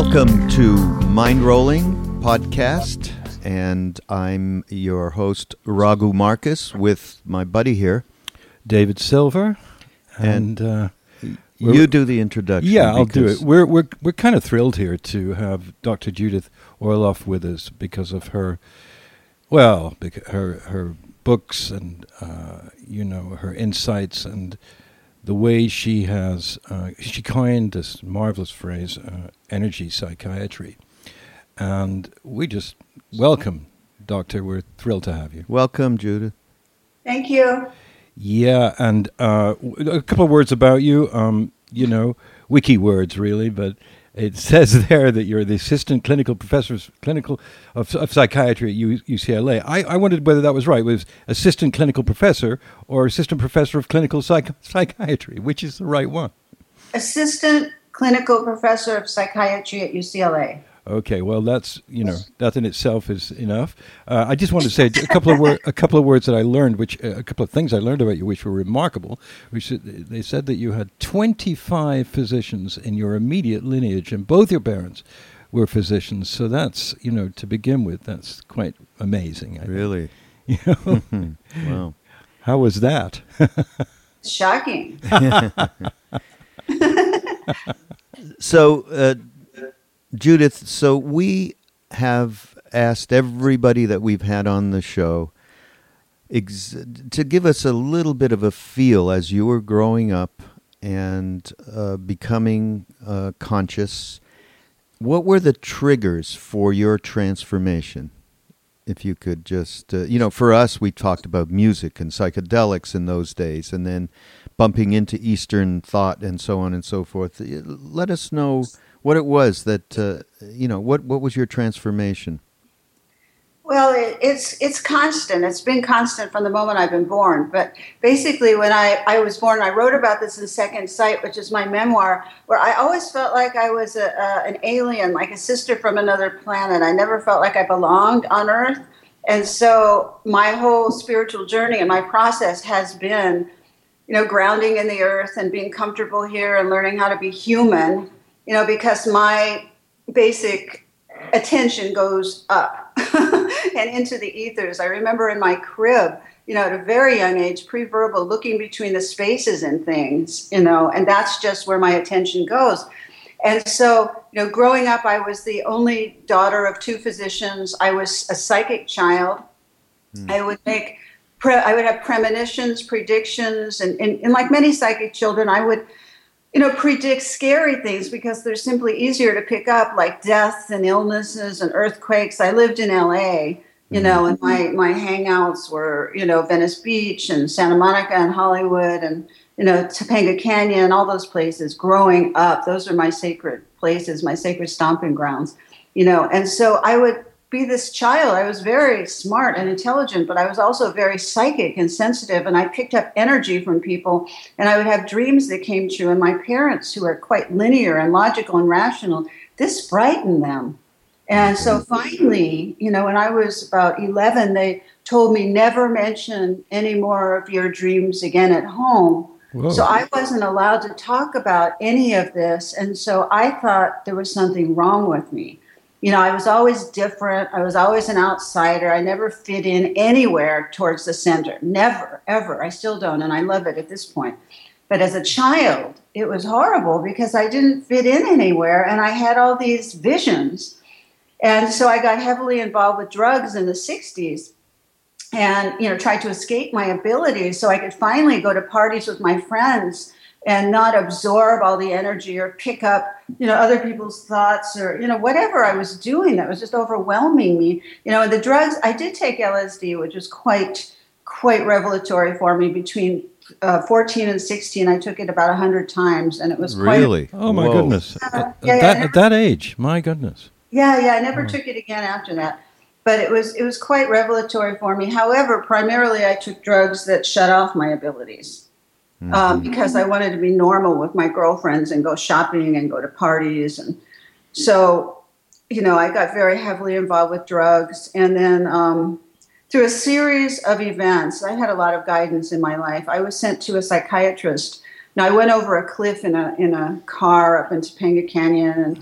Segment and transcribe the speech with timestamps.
[0.00, 0.76] Welcome to
[1.10, 3.10] Mindrolling Podcast,
[3.44, 8.04] and I'm your host, Raghu Markus, with my buddy here.
[8.64, 9.58] David Silver,
[10.16, 10.88] and, uh,
[11.58, 12.70] You do the introduction.
[12.70, 13.40] yeah, I'll do it.
[13.40, 16.12] We're we're we're kind of thrilled here to have Dr.
[16.12, 16.48] Judith
[16.80, 18.60] Orloff with us because of her,
[19.50, 19.96] well,
[20.28, 24.56] her her books and uh, you know her insights and
[25.28, 30.78] the way she has uh, she coined this marvelous phrase, uh, energy psychiatry,
[31.58, 32.76] and we just
[33.12, 33.66] welcome,
[34.06, 34.42] Doctor.
[34.42, 35.44] We're thrilled to have you.
[35.46, 36.32] Welcome, Judith.
[37.04, 37.70] Thank you.
[38.16, 41.10] Yeah, and uh, w- a couple of words about you.
[41.12, 42.16] Um, you know,
[42.48, 43.76] wiki words really, but
[44.18, 47.40] it says there that you're the assistant clinical professor of clinical
[47.74, 49.62] of, of psychiatry at U, UCLA.
[49.64, 50.84] I, I wondered whether that was right.
[50.84, 55.38] Was assistant clinical professor or assistant professor of clinical psych- psychiatry?
[55.38, 56.30] Which is the right one?
[56.94, 60.62] Assistant clinical professor of psychiatry at UCLA.
[60.88, 63.76] Okay, well, that's you know that in itself is enough.
[64.06, 66.34] Uh, I just want to say a couple of wor- a couple of words that
[66.34, 69.20] I learned, which uh, a couple of things I learned about you, which were remarkable.
[69.50, 74.60] Which they said that you had 25 physicians in your immediate lineage, and both your
[74.60, 75.04] parents
[75.52, 76.30] were physicians.
[76.30, 79.58] So that's you know to begin with, that's quite amazing.
[79.58, 79.70] I think.
[79.70, 80.08] Really?
[80.48, 80.58] You
[81.12, 81.34] know?
[81.66, 81.94] Wow.
[82.40, 83.20] How was that?
[84.24, 84.98] Shocking.
[88.40, 89.14] So, uh,
[90.14, 91.54] Judith, so we
[91.90, 95.32] have asked everybody that we've had on the show
[96.30, 96.76] ex-
[97.10, 100.42] to give us a little bit of a feel as you were growing up
[100.80, 104.20] and uh, becoming uh, conscious.
[104.98, 108.10] What were the triggers for your transformation?
[108.86, 112.94] If you could just, uh, you know, for us, we talked about music and psychedelics
[112.94, 114.08] in those days, and then
[114.56, 117.38] bumping into Eastern thought and so on and so forth.
[117.38, 118.64] Let us know
[119.02, 122.40] what it was that, uh, you know, what, what was your transformation?
[123.64, 125.44] Well, it, it's it's constant.
[125.44, 127.50] It's been constant from the moment I've been born.
[127.52, 131.36] But basically, when I, I was born, I wrote about this in Second Sight, which
[131.36, 135.36] is my memoir, where I always felt like I was a, an alien, like a
[135.36, 136.80] sister from another planet.
[136.80, 138.78] I never felt like I belonged on Earth.
[139.28, 143.50] And so my whole spiritual journey and my process has been,
[144.06, 147.30] you know, grounding in the earth and being comfortable here and learning how to be
[147.30, 148.10] human,
[148.48, 149.68] you know, because my
[150.10, 150.88] basic
[151.34, 152.98] attention goes up
[153.76, 154.80] and into the ethers.
[154.80, 158.94] I remember in my crib, you know, at a very young age, pre-verbal, looking between
[158.94, 162.86] the spaces and things, you know, and that's just where my attention goes.
[163.44, 167.74] And so, you know, growing up, I was the only daughter of two physicians.
[167.82, 169.42] I was a psychic child.
[170.14, 170.30] Hmm.
[170.30, 170.96] I would make,
[171.38, 175.86] pre- I would have premonitions, predictions, and, and, and like many psychic children, I would
[176.54, 180.86] you know, predict scary things because they're simply easier to pick up, like deaths and
[180.86, 182.40] illnesses and earthquakes.
[182.40, 183.60] I lived in LA,
[183.90, 188.32] you know, and my, my hangouts were, you know, Venice Beach and Santa Monica and
[188.32, 189.28] Hollywood and,
[189.58, 192.64] you know, Topanga Canyon, all those places growing up.
[192.64, 195.56] Those are my sacred places, my sacred stomping grounds,
[195.94, 196.28] you know.
[196.30, 198.34] And so I would be this child.
[198.34, 202.46] I was very smart and intelligent, but I was also very psychic and sensitive.
[202.46, 204.28] And I picked up energy from people,
[204.58, 206.10] and I would have dreams that came true.
[206.10, 209.26] And my parents, who are quite linear and logical and rational,
[209.56, 210.78] this frightened them.
[211.30, 216.64] And so finally, you know, when I was about 11, they told me never mention
[216.70, 219.28] any more of your dreams again at home.
[219.52, 219.70] Whoa.
[219.70, 222.74] So I wasn't allowed to talk about any of this.
[222.74, 225.60] And so I thought there was something wrong with me
[226.00, 227.48] you know, I was always different.
[227.52, 228.92] I was always an outsider.
[228.92, 231.58] I never fit in anywhere towards the center.
[231.60, 232.62] Never, ever.
[232.62, 234.38] I still don't, and I love it at this point.
[234.88, 239.10] But as a child, it was horrible because I didn't fit in anywhere and I
[239.10, 240.80] had all these visions.
[241.42, 244.52] And so I got heavily involved with drugs in the 60s
[245.34, 249.06] and, you know, tried to escape my abilities so I could finally go to parties
[249.06, 250.14] with my friends
[250.48, 253.04] and not absorb all the energy or pick up
[253.38, 256.74] you know other people's thoughts or you know whatever i was doing that was just
[256.74, 260.92] overwhelming me you know and the drugs i did take lsd which was quite
[261.26, 263.22] quite revelatory for me between
[263.62, 267.28] uh, 14 and 16 i took it about 100 times and it was quite Really?
[267.32, 267.82] Oh my Whoa.
[267.82, 268.16] goodness!
[268.20, 269.04] Yeah, At, yeah, that, yeah.
[269.04, 270.50] at that age, my goodness.
[270.70, 272.60] Yeah, yeah, I never took it again after that.
[273.04, 275.06] But it was it was quite revelatory for me.
[275.10, 278.67] However, primarily I took drugs that shut off my abilities.
[279.32, 283.00] Um, because I wanted to be normal with my girlfriends and go shopping and go
[283.00, 284.00] to parties and
[284.52, 285.18] so
[285.70, 289.18] you know I got very heavily involved with drugs and then um,
[289.70, 293.08] through a series of events I had a lot of guidance in my life.
[293.08, 294.82] I was sent to a psychiatrist.
[295.16, 298.78] Now I went over a cliff in a in a car up in Topanga Canyon
[298.84, 299.00] and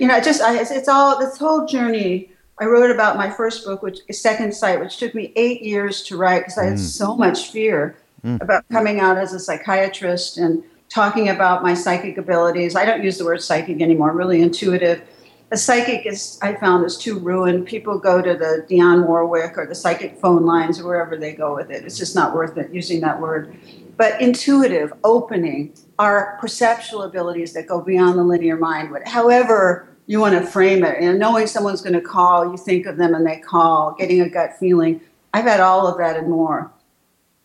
[0.00, 2.30] you know, just I, it's, it's all this whole journey.
[2.60, 6.02] I wrote about my first book, which is Second Sight, which took me eight years
[6.04, 6.78] to write because I had Mm.
[6.78, 7.94] so much fear
[8.28, 8.42] Mm.
[8.42, 12.76] about coming out as a psychiatrist and talking about my psychic abilities.
[12.76, 14.12] I don't use the word psychic anymore.
[14.12, 15.02] Really intuitive.
[15.50, 17.66] A psychic is I found is too ruined.
[17.66, 21.54] People go to the Dionne Warwick or the psychic phone lines or wherever they go
[21.54, 21.84] with it.
[21.84, 23.56] It's just not worth it using that word.
[23.96, 28.94] But intuitive, opening, are perceptual abilities that go beyond the linear mind.
[29.06, 32.96] However you want to frame it, and knowing someone's going to call, you think of
[32.96, 35.00] them and they call, getting a gut feeling.
[35.34, 36.70] I've had all of that and more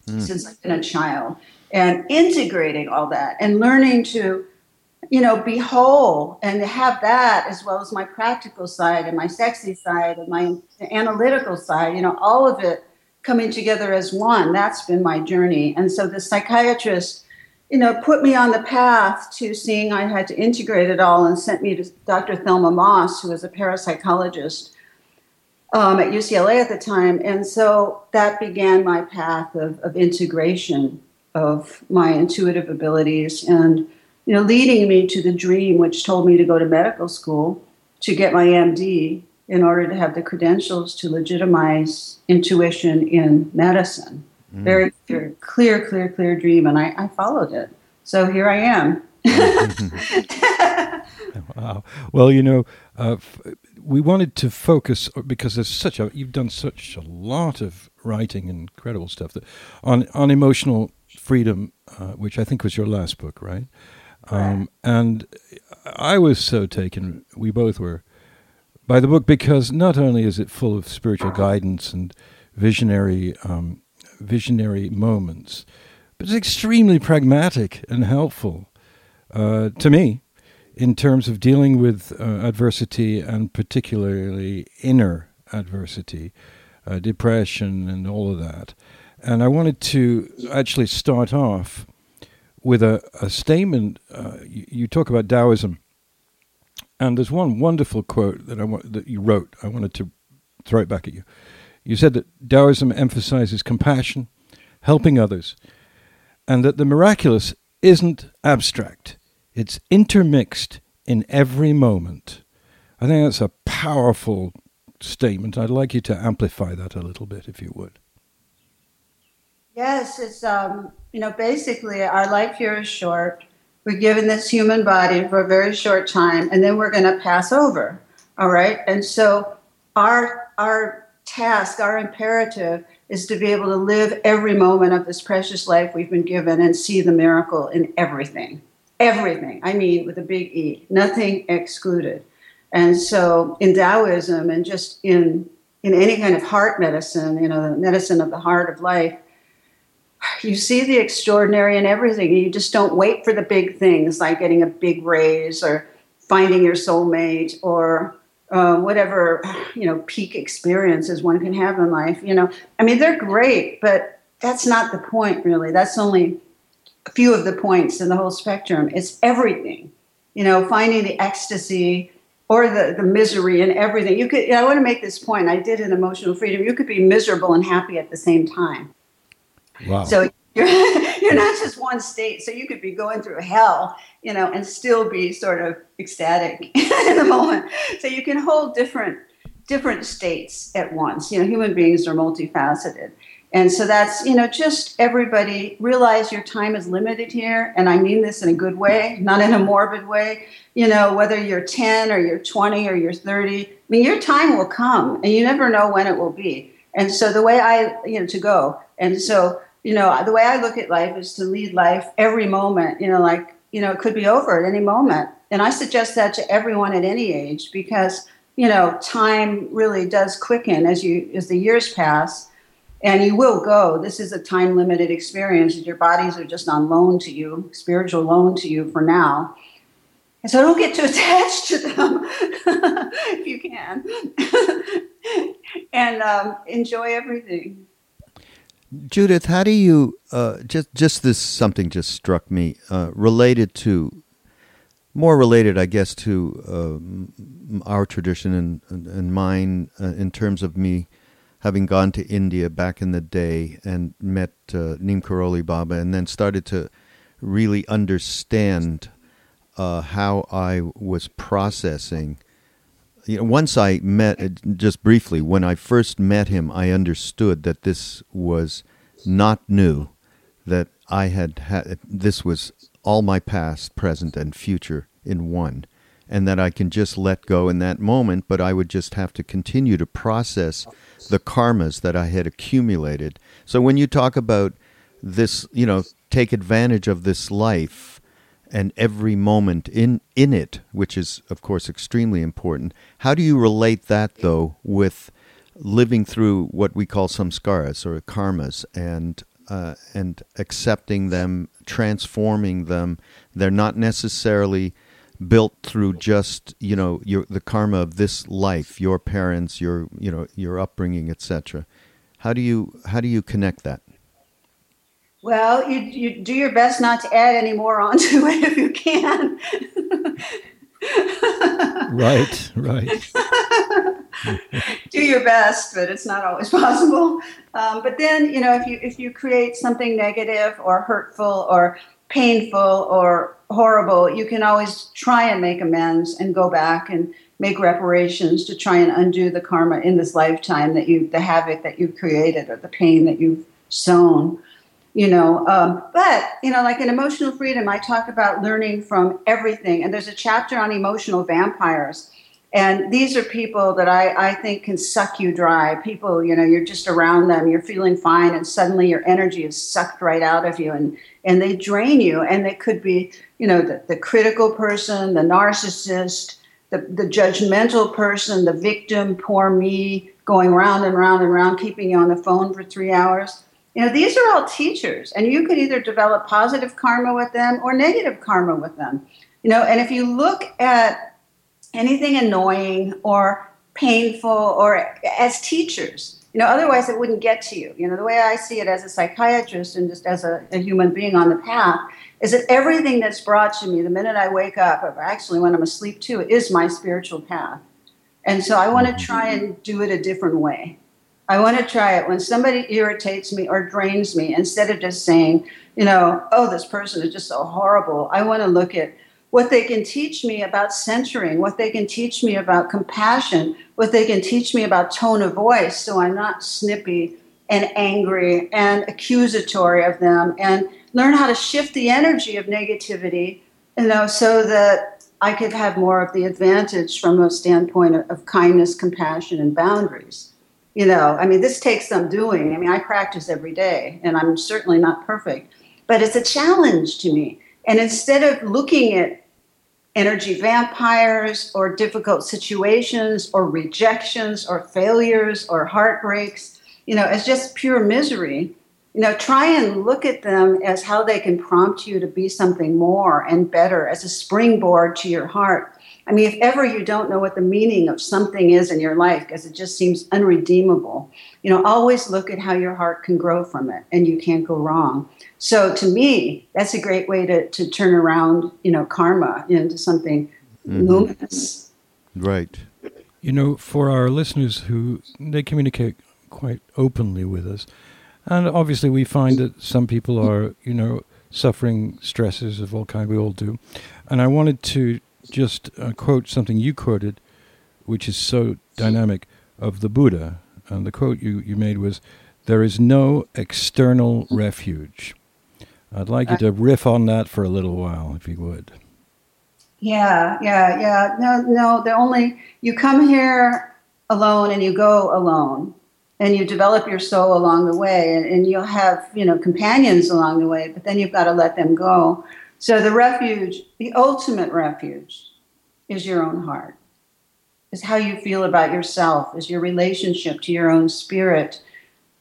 [0.08, 0.22] Mm.
[0.22, 1.38] since I've been a child.
[1.72, 4.46] And integrating all that and learning to,
[5.10, 9.28] you know, be whole and have that as well as my practical side and my
[9.28, 10.58] sexy side and my
[10.92, 12.84] analytical side, you know, all of it
[13.24, 14.52] coming together as one.
[14.52, 15.74] That's been my journey.
[15.76, 17.26] And so the psychiatrist,
[17.72, 21.26] you know, put me on the path to seeing I had to integrate it all
[21.26, 22.36] and sent me to Dr.
[22.36, 24.72] Thelma Moss, who is a parapsychologist
[25.74, 27.20] um, at UCLA at the time.
[27.24, 31.02] And so that began my path of, of integration
[31.36, 33.80] of my intuitive abilities and,
[34.28, 37.62] you know, leading me to the dream, which told me to go to medical school
[38.02, 44.24] to get my MD in order to have the credentials to legitimize intuition in medicine.
[44.52, 46.68] Very clear, clear, clear, clear dream.
[46.68, 47.70] And I, I followed it.
[48.04, 49.02] So here I am.
[51.56, 51.84] Wow.
[52.12, 52.66] Well, you know,
[52.98, 53.42] uh, f-
[53.86, 58.50] we wanted to focus because there's such a you've done such a lot of writing
[58.50, 59.44] and incredible stuff that
[59.84, 63.66] on on emotional freedom, uh, which I think was your last book, right?
[64.30, 65.28] Um, and
[65.86, 68.04] I was so taken, we both were,
[68.88, 72.14] by the book because not only is it full of spiritual guidance and
[72.56, 73.82] visionary um,
[74.20, 75.66] visionary moments,
[76.18, 78.70] but it's extremely pragmatic and helpful
[79.34, 80.22] uh, to me
[80.76, 86.32] in terms of dealing with uh, adversity and particularly inner adversity,
[86.88, 88.74] uh, depression, and all of that.
[89.22, 91.86] And I wanted to actually start off
[92.62, 94.00] with a, a statement.
[94.12, 95.80] Uh, you, you talk about Taoism,
[97.00, 99.56] and there's one wonderful quote that I want, that you wrote.
[99.62, 100.12] I wanted to
[100.66, 101.24] throw it back at you.
[101.84, 104.28] You said that Taoism emphasizes compassion,
[104.82, 105.56] helping others,
[106.48, 109.18] and that the miraculous isn't abstract.
[109.56, 112.44] It's intermixed in every moment.
[113.00, 114.54] I think that's a powerful
[115.02, 115.58] statement.
[115.58, 118.00] I'd like you to amplify that a little bit, if you would.
[119.76, 123.44] Yes, it's um, you know, basically our life here is short.
[123.86, 127.22] We're given this human body for a very short time, and then we're going to
[127.22, 128.00] pass over.
[128.38, 129.58] All right, and so
[129.96, 135.22] our our task, our imperative, is to be able to live every moment of this
[135.22, 138.62] precious life we've been given and see the miracle in everything,
[139.00, 139.60] everything.
[139.64, 142.24] I mean, with a big E, nothing excluded.
[142.72, 145.50] And so, in Taoism, and just in
[145.84, 149.18] in any kind of heart medicine, you know, the medicine of the heart of life
[150.42, 152.36] you see the extraordinary in everything.
[152.36, 155.88] You just don't wait for the big things like getting a big raise or
[156.20, 158.16] finding your soulmate or
[158.52, 159.42] uh, whatever
[159.76, 162.22] you know peak experiences one can have in life.
[162.24, 165.72] You know, I mean they're great, but that's not the point really.
[165.72, 166.40] That's only
[167.06, 168.90] a few of the points in the whole spectrum.
[168.94, 169.92] It's everything.
[170.34, 172.12] You know, finding the ecstasy
[172.50, 174.18] or the, the misery and everything.
[174.18, 174.50] You could.
[174.52, 175.48] I want to make this point.
[175.48, 176.64] I did in emotional freedom.
[176.64, 178.94] You could be miserable and happy at the same time.
[179.88, 180.04] Wow.
[180.06, 182.42] So you're, you're not just one state.
[182.42, 186.72] So you could be going through hell, you know, and still be sort of ecstatic
[186.76, 187.72] in the moment.
[188.00, 189.20] So you can hold different
[189.68, 191.32] different states at once.
[191.32, 193.12] You know, human beings are multifaceted.
[193.54, 197.72] And so that's, you know, just everybody realize your time is limited here.
[197.78, 200.48] And I mean this in a good way, not in a morbid way.
[200.74, 204.58] You know, whether you're 10 or you're 20 or you're 30, I mean, your time
[204.58, 206.74] will come and you never know when it will be.
[206.96, 208.82] And so the way I, you know, to go.
[208.98, 212.48] And so, you know, the way I look at life is to lead life every
[212.48, 215.30] moment, you know, like, you know, it could be over at any moment.
[215.52, 220.36] And I suggest that to everyone at any age because, you know, time really does
[220.38, 222.50] quicken as you as the years pass
[223.04, 224.02] and you will go.
[224.02, 225.76] This is a time limited experience.
[225.76, 229.56] Your bodies are just on loan to you, spiritual loan to you for now.
[230.42, 232.22] And so don't get too attached to them
[233.34, 234.06] if you can.
[235.94, 237.88] and um, enjoy everything.
[239.08, 244.24] Judith, how do you uh, just just this something just struck me uh, related to
[245.16, 250.78] more related, I guess, to um, our tradition and and mine uh, in terms of
[250.78, 251.08] me
[251.64, 256.14] having gone to India back in the day and met uh, Neem Karoli Baba and
[256.14, 256.90] then started to
[257.40, 259.10] really understand
[259.78, 262.38] uh, how I was processing.
[263.26, 267.64] You know, once I met, uh, just briefly, when I first met him, I understood
[267.64, 268.84] that this was
[269.26, 270.10] not new,
[270.66, 275.86] that I had had, this was all my past, present, and future in one,
[276.34, 279.34] and that I can just let go in that moment, but I would just have
[279.34, 280.88] to continue to process
[281.30, 283.38] the karmas that I had accumulated.
[283.66, 284.74] So when you talk about
[285.22, 288.20] this, you know, take advantage of this life
[288.72, 292.96] and every moment in in it, which is of course extremely important.
[293.20, 295.32] How do you relate that though with
[295.76, 303.20] living through what we call samskaras or karmas and uh, and accepting them, transforming them?
[303.54, 304.96] They're not necessarily
[305.48, 310.32] built through just you know your the karma of this life, your parents, your you
[310.32, 311.86] know your upbringing, etc.
[312.40, 314.02] How do you how do you connect that?
[315.44, 318.92] Well, you, you do your best not to add any more onto it if you
[318.92, 319.60] can.
[322.14, 323.32] right, right.
[325.10, 327.42] do your best, but it's not always possible.
[327.74, 332.00] Um, but then, you know, if you if you create something negative or hurtful or
[332.34, 337.80] painful or horrible, you can always try and make amends and go back and make
[337.80, 342.00] reparations to try and undo the karma in this lifetime that you the havoc that
[342.00, 344.60] you've created or the pain that you've sown
[345.14, 349.40] you know um, but you know like in emotional freedom i talk about learning from
[349.46, 352.32] everything and there's a chapter on emotional vampires
[352.74, 356.64] and these are people that I, I think can suck you dry people you know
[356.64, 360.66] you're just around them you're feeling fine and suddenly your energy is sucked right out
[360.66, 364.18] of you and and they drain you and they could be you know the, the
[364.18, 366.58] critical person the narcissist
[366.90, 372.12] the, the judgmental person the victim poor me going round and round and round keeping
[372.12, 373.64] you on the phone for three hours
[373.96, 377.80] you know, these are all teachers, and you could either develop positive karma with them
[377.84, 379.26] or negative karma with them.
[379.62, 381.38] You know, and if you look at
[381.94, 387.96] anything annoying or painful or as teachers, you know, otherwise it wouldn't get to you.
[387.98, 390.78] You know, the way I see it as a psychiatrist and just as a, a
[390.78, 392.00] human being on the path
[392.42, 395.74] is that everything that's brought to me the minute I wake up, or actually when
[395.74, 397.82] I'm asleep too, is my spiritual path.
[398.46, 401.00] And so I want to try and do it a different way.
[401.50, 405.26] I want to try it when somebody irritates me or drains me, instead of just
[405.26, 408.30] saying, you know, oh, this person is just so horrible.
[408.32, 409.14] I want to look at
[409.54, 414.12] what they can teach me about centering, what they can teach me about compassion, what
[414.12, 417.36] they can teach me about tone of voice so I'm not snippy
[417.70, 423.60] and angry and accusatory of them, and learn how to shift the energy of negativity,
[423.96, 428.32] you know, so that I could have more of the advantage from a standpoint of,
[428.32, 430.50] of kindness, compassion, and boundaries.
[430.96, 432.74] You know i mean this takes some doing.
[432.74, 435.74] I mean i practice every day and i'm certainly not perfect
[436.08, 437.60] but it's a challenge to me.
[437.86, 439.43] And instead of looking at
[440.16, 446.80] energy vampires or difficult situations or rejections or failures or heartbreaks.
[447.06, 448.76] You know as just pure misery.
[449.14, 452.50] You know try and look at them as how they can prompt you to be
[452.50, 457.04] something more and better as a springboard to your heart I mean, if ever you
[457.04, 460.28] don't know what the meaning of something is in your life because it just seems
[460.32, 461.30] unredeemable,
[461.64, 464.66] you know, always look at how your heart can grow from it and you can't
[464.66, 465.28] go wrong.
[465.58, 469.98] So to me, that's a great way to, to turn around, you know, karma into
[469.98, 470.48] something
[470.88, 471.08] mm-hmm.
[471.08, 471.92] luminous.
[472.36, 472.80] Right.
[473.42, 476.16] You know, for our listeners who they communicate
[476.50, 477.86] quite openly with us,
[478.46, 483.30] and obviously we find that some people are, you know, suffering stresses of all kind.
[483.30, 483.78] We all do.
[484.28, 485.20] And I wanted to
[485.54, 487.40] just uh, quote something you quoted,
[488.06, 489.48] which is so dynamic,
[489.80, 490.60] of the Buddha.
[490.90, 492.22] And the quote you, you made was,
[492.66, 495.36] There is no external refuge.
[496.16, 498.92] I'd like you to riff on that for a little while, if you would.
[500.00, 501.36] Yeah, yeah, yeah.
[501.40, 503.96] No, no, the only, you come here
[504.30, 505.96] alone and you go alone
[506.40, 510.30] and you develop your soul along the way and, and you'll have, you know, companions
[510.30, 512.44] along the way, but then you've got to let them go.
[512.84, 515.54] So the refuge, the ultimate refuge,
[516.10, 516.98] is your own heart,
[517.94, 521.82] is how you feel about yourself, is your relationship to your own spirit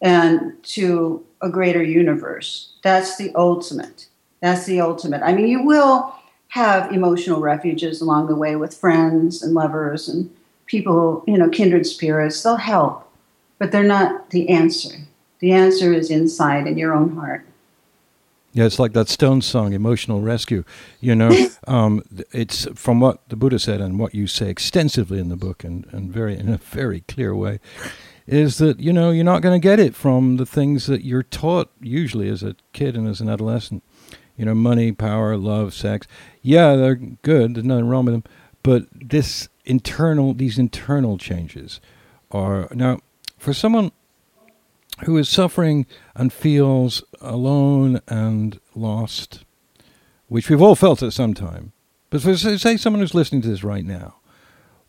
[0.00, 2.72] and to a greater universe.
[2.82, 4.08] That's the ultimate.
[4.40, 5.22] That's the ultimate.
[5.22, 6.12] I mean, you will
[6.49, 10.28] have emotional refuges along the way with friends and lovers and
[10.66, 12.42] people, you know, kindred spirits.
[12.42, 13.08] They'll help,
[13.61, 15.06] but they're not the answer.
[15.38, 17.46] The answer is inside in your own heart.
[18.54, 20.64] Yeah, it's like that Stone song, "Emotional Rescue."
[21.00, 21.30] You know,
[21.66, 25.64] um, it's from what the Buddha said and what you say extensively in the book,
[25.64, 27.61] and, and very in a very clear way,
[28.26, 31.23] is that you know you're not going to get it from the things that you're
[31.23, 33.82] taught usually as a kid and as an adolescent.
[34.37, 36.06] You know, money, power, love, sex.
[36.40, 37.54] Yeah, they're good.
[37.54, 38.25] There's nothing wrong with them.
[38.62, 41.80] But this internal, these internal changes
[42.30, 43.00] are now
[43.38, 43.92] for someone
[45.04, 49.44] who is suffering and feels alone and lost,
[50.28, 51.73] which we've all felt at some time.
[52.11, 54.16] But for say someone who's listening to this right now,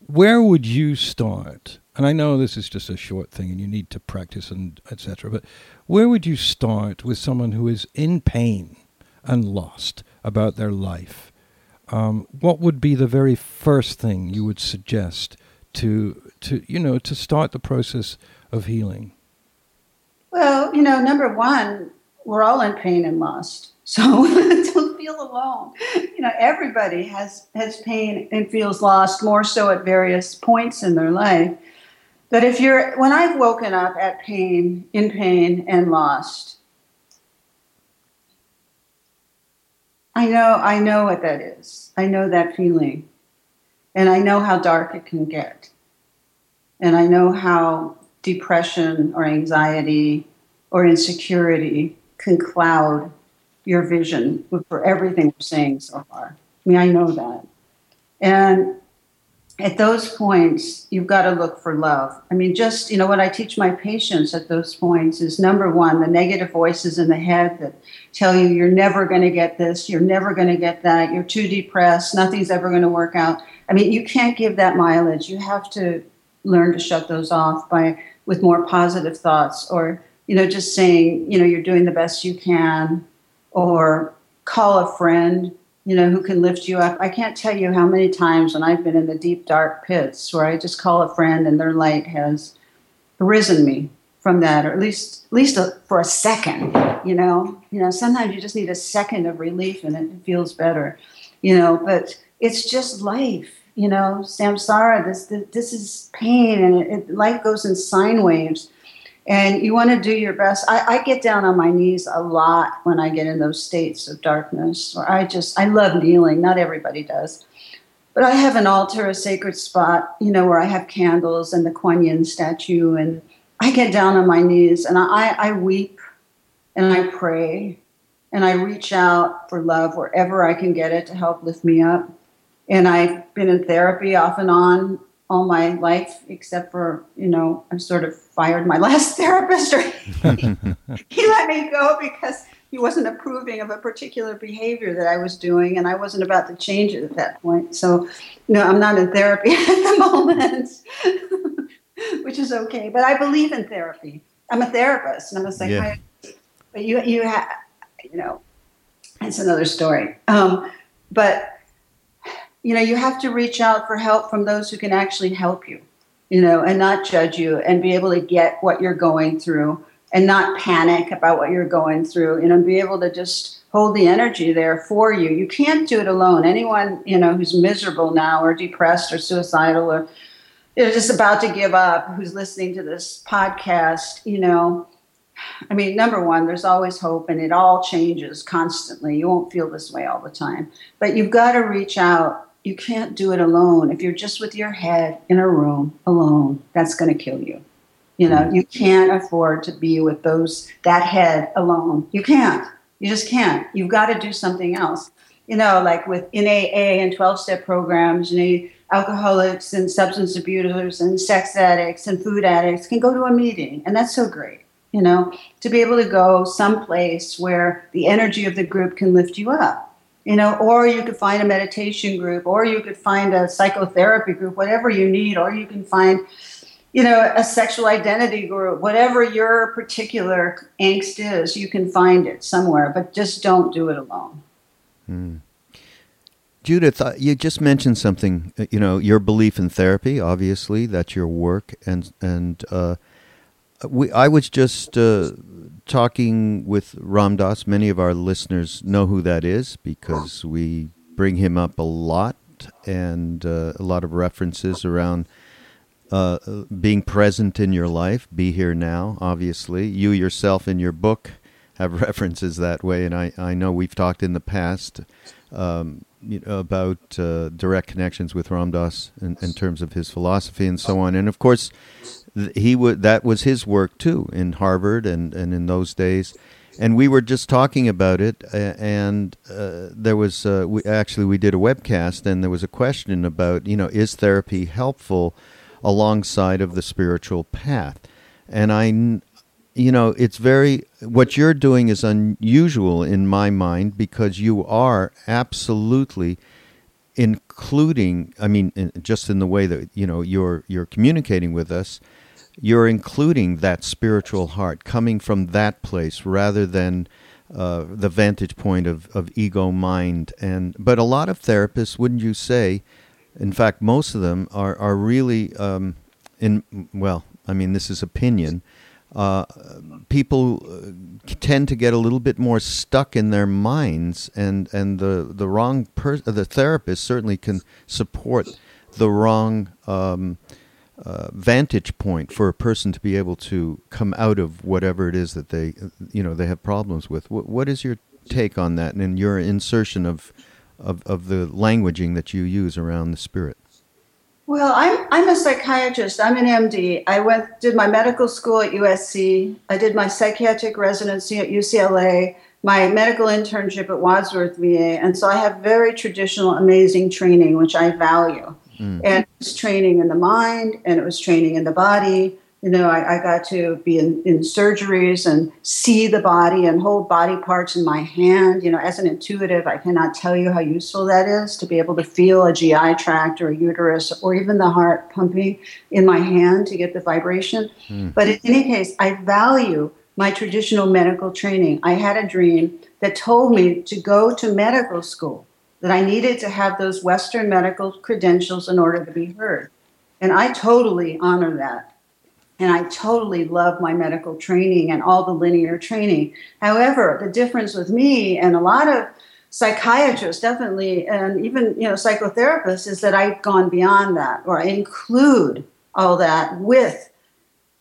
[0.06, 1.78] where would you start?
[1.96, 4.80] And I know this is just a short thing and you need to practice and
[4.90, 5.30] etc.
[5.30, 5.44] But
[5.86, 8.76] where would you start with someone who is in pain
[9.22, 11.32] and lost about their life?
[11.88, 15.36] Um, what would be the very first thing you would suggest
[15.74, 18.18] to to you know to start the process
[18.52, 19.13] of healing?
[20.34, 21.92] Well, you know, number one,
[22.24, 23.70] we're all in pain and lost.
[23.84, 24.02] So
[24.74, 25.74] don't feel alone.
[25.94, 30.96] You know, everybody has has pain and feels lost more so at various points in
[30.96, 31.56] their life.
[32.30, 36.56] But if you're when I've woken up at pain, in pain and lost,
[40.16, 41.92] I know I know what that is.
[41.96, 43.08] I know that feeling.
[43.94, 45.70] And I know how dark it can get.
[46.80, 50.26] And I know how depression or anxiety
[50.72, 53.12] or insecurity can cloud
[53.64, 56.36] your vision for everything we're saying so far.
[56.66, 57.46] I mean, I know that.
[58.20, 58.76] And
[59.60, 62.20] at those points, you've got to look for love.
[62.30, 65.70] I mean, just, you know, what I teach my patients at those points is number
[65.70, 67.74] one, the negative voices in the head that
[68.12, 71.22] tell you you're never going to get this, you're never going to get that, you're
[71.22, 73.40] too depressed, nothing's ever going to work out.
[73.68, 75.28] I mean, you can't give that mileage.
[75.28, 76.02] You have to
[76.42, 81.30] learn to shut those off by with more positive thoughts or, you know, just saying,
[81.30, 83.06] you know, you're doing the best you can
[83.50, 84.14] or
[84.44, 85.54] call a friend
[85.84, 86.96] you know, who can lift you up.
[86.98, 90.32] I can't tell you how many times when I've been in the deep, dark pits
[90.32, 92.56] where I just call a friend and their light has
[93.18, 93.90] risen me
[94.20, 96.74] from that, or at least, at least a, for a second.
[97.04, 100.54] You know, you know, sometimes you just need a second of relief and it feels
[100.54, 100.98] better.
[101.42, 103.60] You know, but it's just life.
[103.74, 105.04] You know, samsara.
[105.04, 108.70] This this is pain, and it, it, life goes in sine waves
[109.26, 110.66] and you want to do your best.
[110.68, 114.06] I, I, get down on my knees a lot when I get in those states
[114.06, 114.94] of darkness.
[114.94, 116.40] Or I just I love kneeling.
[116.40, 117.44] Not everybody does,
[118.12, 121.64] but I have an altar, a sacred spot, you know, where I have candles and
[121.64, 123.22] the Kuan Yin statue, and
[123.60, 126.00] I get down on my knees and I, I weep
[126.76, 127.78] and I pray
[128.30, 131.80] and I reach out for love wherever I can get it to help lift me
[131.80, 132.10] up.
[132.68, 134.98] And I've been in therapy off and on
[135.30, 139.80] all my life, except for, you know, I sort of fired my last therapist or
[141.08, 145.36] he let me go because he wasn't approving of a particular behavior that I was
[145.36, 147.76] doing and I wasn't about to change it at that point.
[147.76, 148.08] So,
[148.48, 150.68] no, I'm not in therapy at the moment,
[152.24, 152.88] which is okay.
[152.88, 154.22] But I believe in therapy.
[154.50, 156.00] I'm a therapist and I'm a psychiatrist.
[156.22, 156.30] Yeah.
[156.72, 157.48] But you, you have,
[158.02, 158.40] you know,
[159.20, 160.16] it's another story.
[160.26, 160.70] Um,
[161.12, 161.53] but
[162.64, 165.68] you know, you have to reach out for help from those who can actually help
[165.68, 165.80] you,
[166.30, 169.84] you know, and not judge you and be able to get what you're going through
[170.12, 173.94] and not panic about what you're going through, you know, be able to just hold
[173.94, 175.30] the energy there for you.
[175.30, 176.46] You can't do it alone.
[176.46, 180.08] Anyone, you know, who's miserable now or depressed or suicidal or
[180.74, 184.88] you know, just about to give up, who's listening to this podcast, you know,
[185.70, 189.18] I mean, number one, there's always hope and it all changes constantly.
[189.18, 190.72] You won't feel this way all the time.
[190.98, 193.92] But you've got to reach out you can't do it alone.
[193.92, 197.62] If you're just with your head in a room alone, that's going to kill you.
[198.16, 202.08] You know, you can't afford to be with those that head alone.
[202.12, 202.66] You can't.
[203.00, 203.66] You just can't.
[203.74, 205.10] You've got to do something else.
[205.46, 211.00] You know, like with NAA and 12 step programs, you know, alcoholics and substance abusers
[211.00, 214.60] and sex addicts and food addicts can go to a meeting, and that's so great.
[214.92, 219.12] You know, to be able to go someplace where the energy of the group can
[219.12, 219.93] lift you up
[220.24, 224.32] you know, or you could find a meditation group, or you could find a psychotherapy
[224.32, 226.20] group, whatever you need, or you can find,
[226.92, 232.42] you know, a sexual identity group, whatever your particular angst is, you can find it
[232.42, 234.42] somewhere, but just don't do it alone.
[235.10, 235.40] Mm.
[236.62, 238.54] Judith, uh, you just mentioned something.
[238.58, 240.18] Uh, you know, your belief in therapy.
[240.18, 242.94] Obviously, that's your work, and and uh,
[243.88, 244.10] we.
[244.12, 245.32] I was just uh,
[245.86, 247.66] talking with Ram Dass.
[247.66, 252.36] Many of our listeners know who that is because we bring him up a lot
[252.86, 255.28] and uh, a lot of references around
[256.10, 256.38] uh,
[256.80, 259.86] being present in your life, be here now, obviously.
[259.86, 261.32] You yourself in your book
[261.78, 265.00] have references that way, and I, I know we've talked in the past
[265.52, 270.10] um, you know, about uh, direct connections with Ram Dass in, in terms of his
[270.10, 271.14] philosophy and so on.
[271.14, 271.70] And of course,
[272.54, 276.34] he would that was his work too in Harvard and, and in those days.
[276.78, 281.38] and we were just talking about it, and uh, there was uh, we, actually we
[281.38, 285.34] did a webcast, and there was a question about you know is therapy helpful
[285.82, 288.00] alongside of the spiritual path,
[288.48, 288.86] and I,
[289.74, 295.12] you know, it's very what you're doing is unusual in my mind because you are
[295.28, 296.38] absolutely
[297.16, 302.00] including i mean just in the way that you know you're you're communicating with us
[302.60, 307.06] you're including that spiritual heart coming from that place rather than
[307.54, 312.22] uh, the vantage point of, of ego mind and but a lot of therapists wouldn't
[312.22, 312.82] you say
[313.38, 315.96] in fact most of them are are really um,
[316.40, 316.62] in
[316.92, 318.62] well i mean this is opinion
[319.14, 319.44] uh,
[320.08, 320.90] people uh,
[321.40, 325.48] tend to get a little bit more stuck in their minds, and and the the
[325.48, 328.48] wrong per- the therapist certainly can support
[328.96, 330.36] the wrong um,
[331.02, 335.16] uh, vantage point for a person to be able to come out of whatever it
[335.16, 335.74] is that they
[336.12, 337.30] you know they have problems with.
[337.30, 340.32] what, what is your take on that, and your insertion of,
[340.78, 343.56] of of the languaging that you use around the spirit?
[344.46, 346.20] Well, I'm I'm a psychiatrist.
[346.20, 347.02] I'm an MD.
[347.06, 349.56] I went did my medical school at USC.
[349.68, 352.36] I did my psychiatric residency at UCLA.
[352.62, 357.74] My medical internship at Wadsworth VA, and so I have very traditional, amazing training, which
[357.74, 358.54] I value.
[358.78, 359.00] Mm.
[359.04, 362.70] And it was training in the mind, and it was training in the body, you
[362.70, 367.10] know, I, I got to be in, in, surgeries and see the body and hold
[367.10, 368.62] body parts in my hand.
[368.62, 371.78] You know, as an intuitive, I cannot tell you how useful that is to be
[371.78, 375.58] able to feel a GI tract or a uterus or even the heart pumping
[375.90, 377.68] in my hand to get the vibration.
[377.88, 378.14] Mm.
[378.14, 381.80] But in any case, I value my traditional medical training.
[381.82, 385.46] I had a dream that told me to go to medical school,
[385.84, 389.70] that I needed to have those Western medical credentials in order to be heard.
[390.18, 391.94] And I totally honor that
[392.58, 396.32] and I totally love my medical training and all the linear training.
[396.62, 399.08] However, the difference with me and a lot of
[399.50, 404.64] psychiatrists definitely and even you know psychotherapists is that I've gone beyond that or I
[404.64, 407.10] include all that with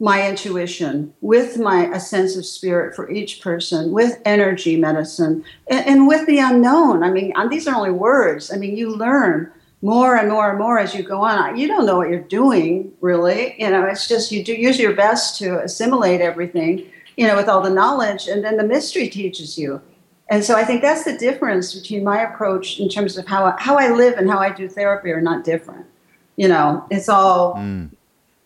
[0.04, 5.88] my intuition, with my a sense of spirit for each person, with energy medicine, and,
[5.88, 7.04] and with the unknown.
[7.04, 8.52] I mean, these are only words.
[8.52, 9.50] I mean, you learn
[9.82, 11.56] more and more and more as you go on.
[11.56, 13.56] You don't know what you're doing, really.
[13.58, 16.86] You know, it's just you do use your best to assimilate everything,
[17.16, 19.82] you know, with all the knowledge, and then the mystery teaches you.
[20.30, 23.56] And so I think that's the difference between my approach in terms of how I,
[23.58, 25.86] how I live and how I do therapy are not different.
[26.36, 27.89] You know, it's all mm.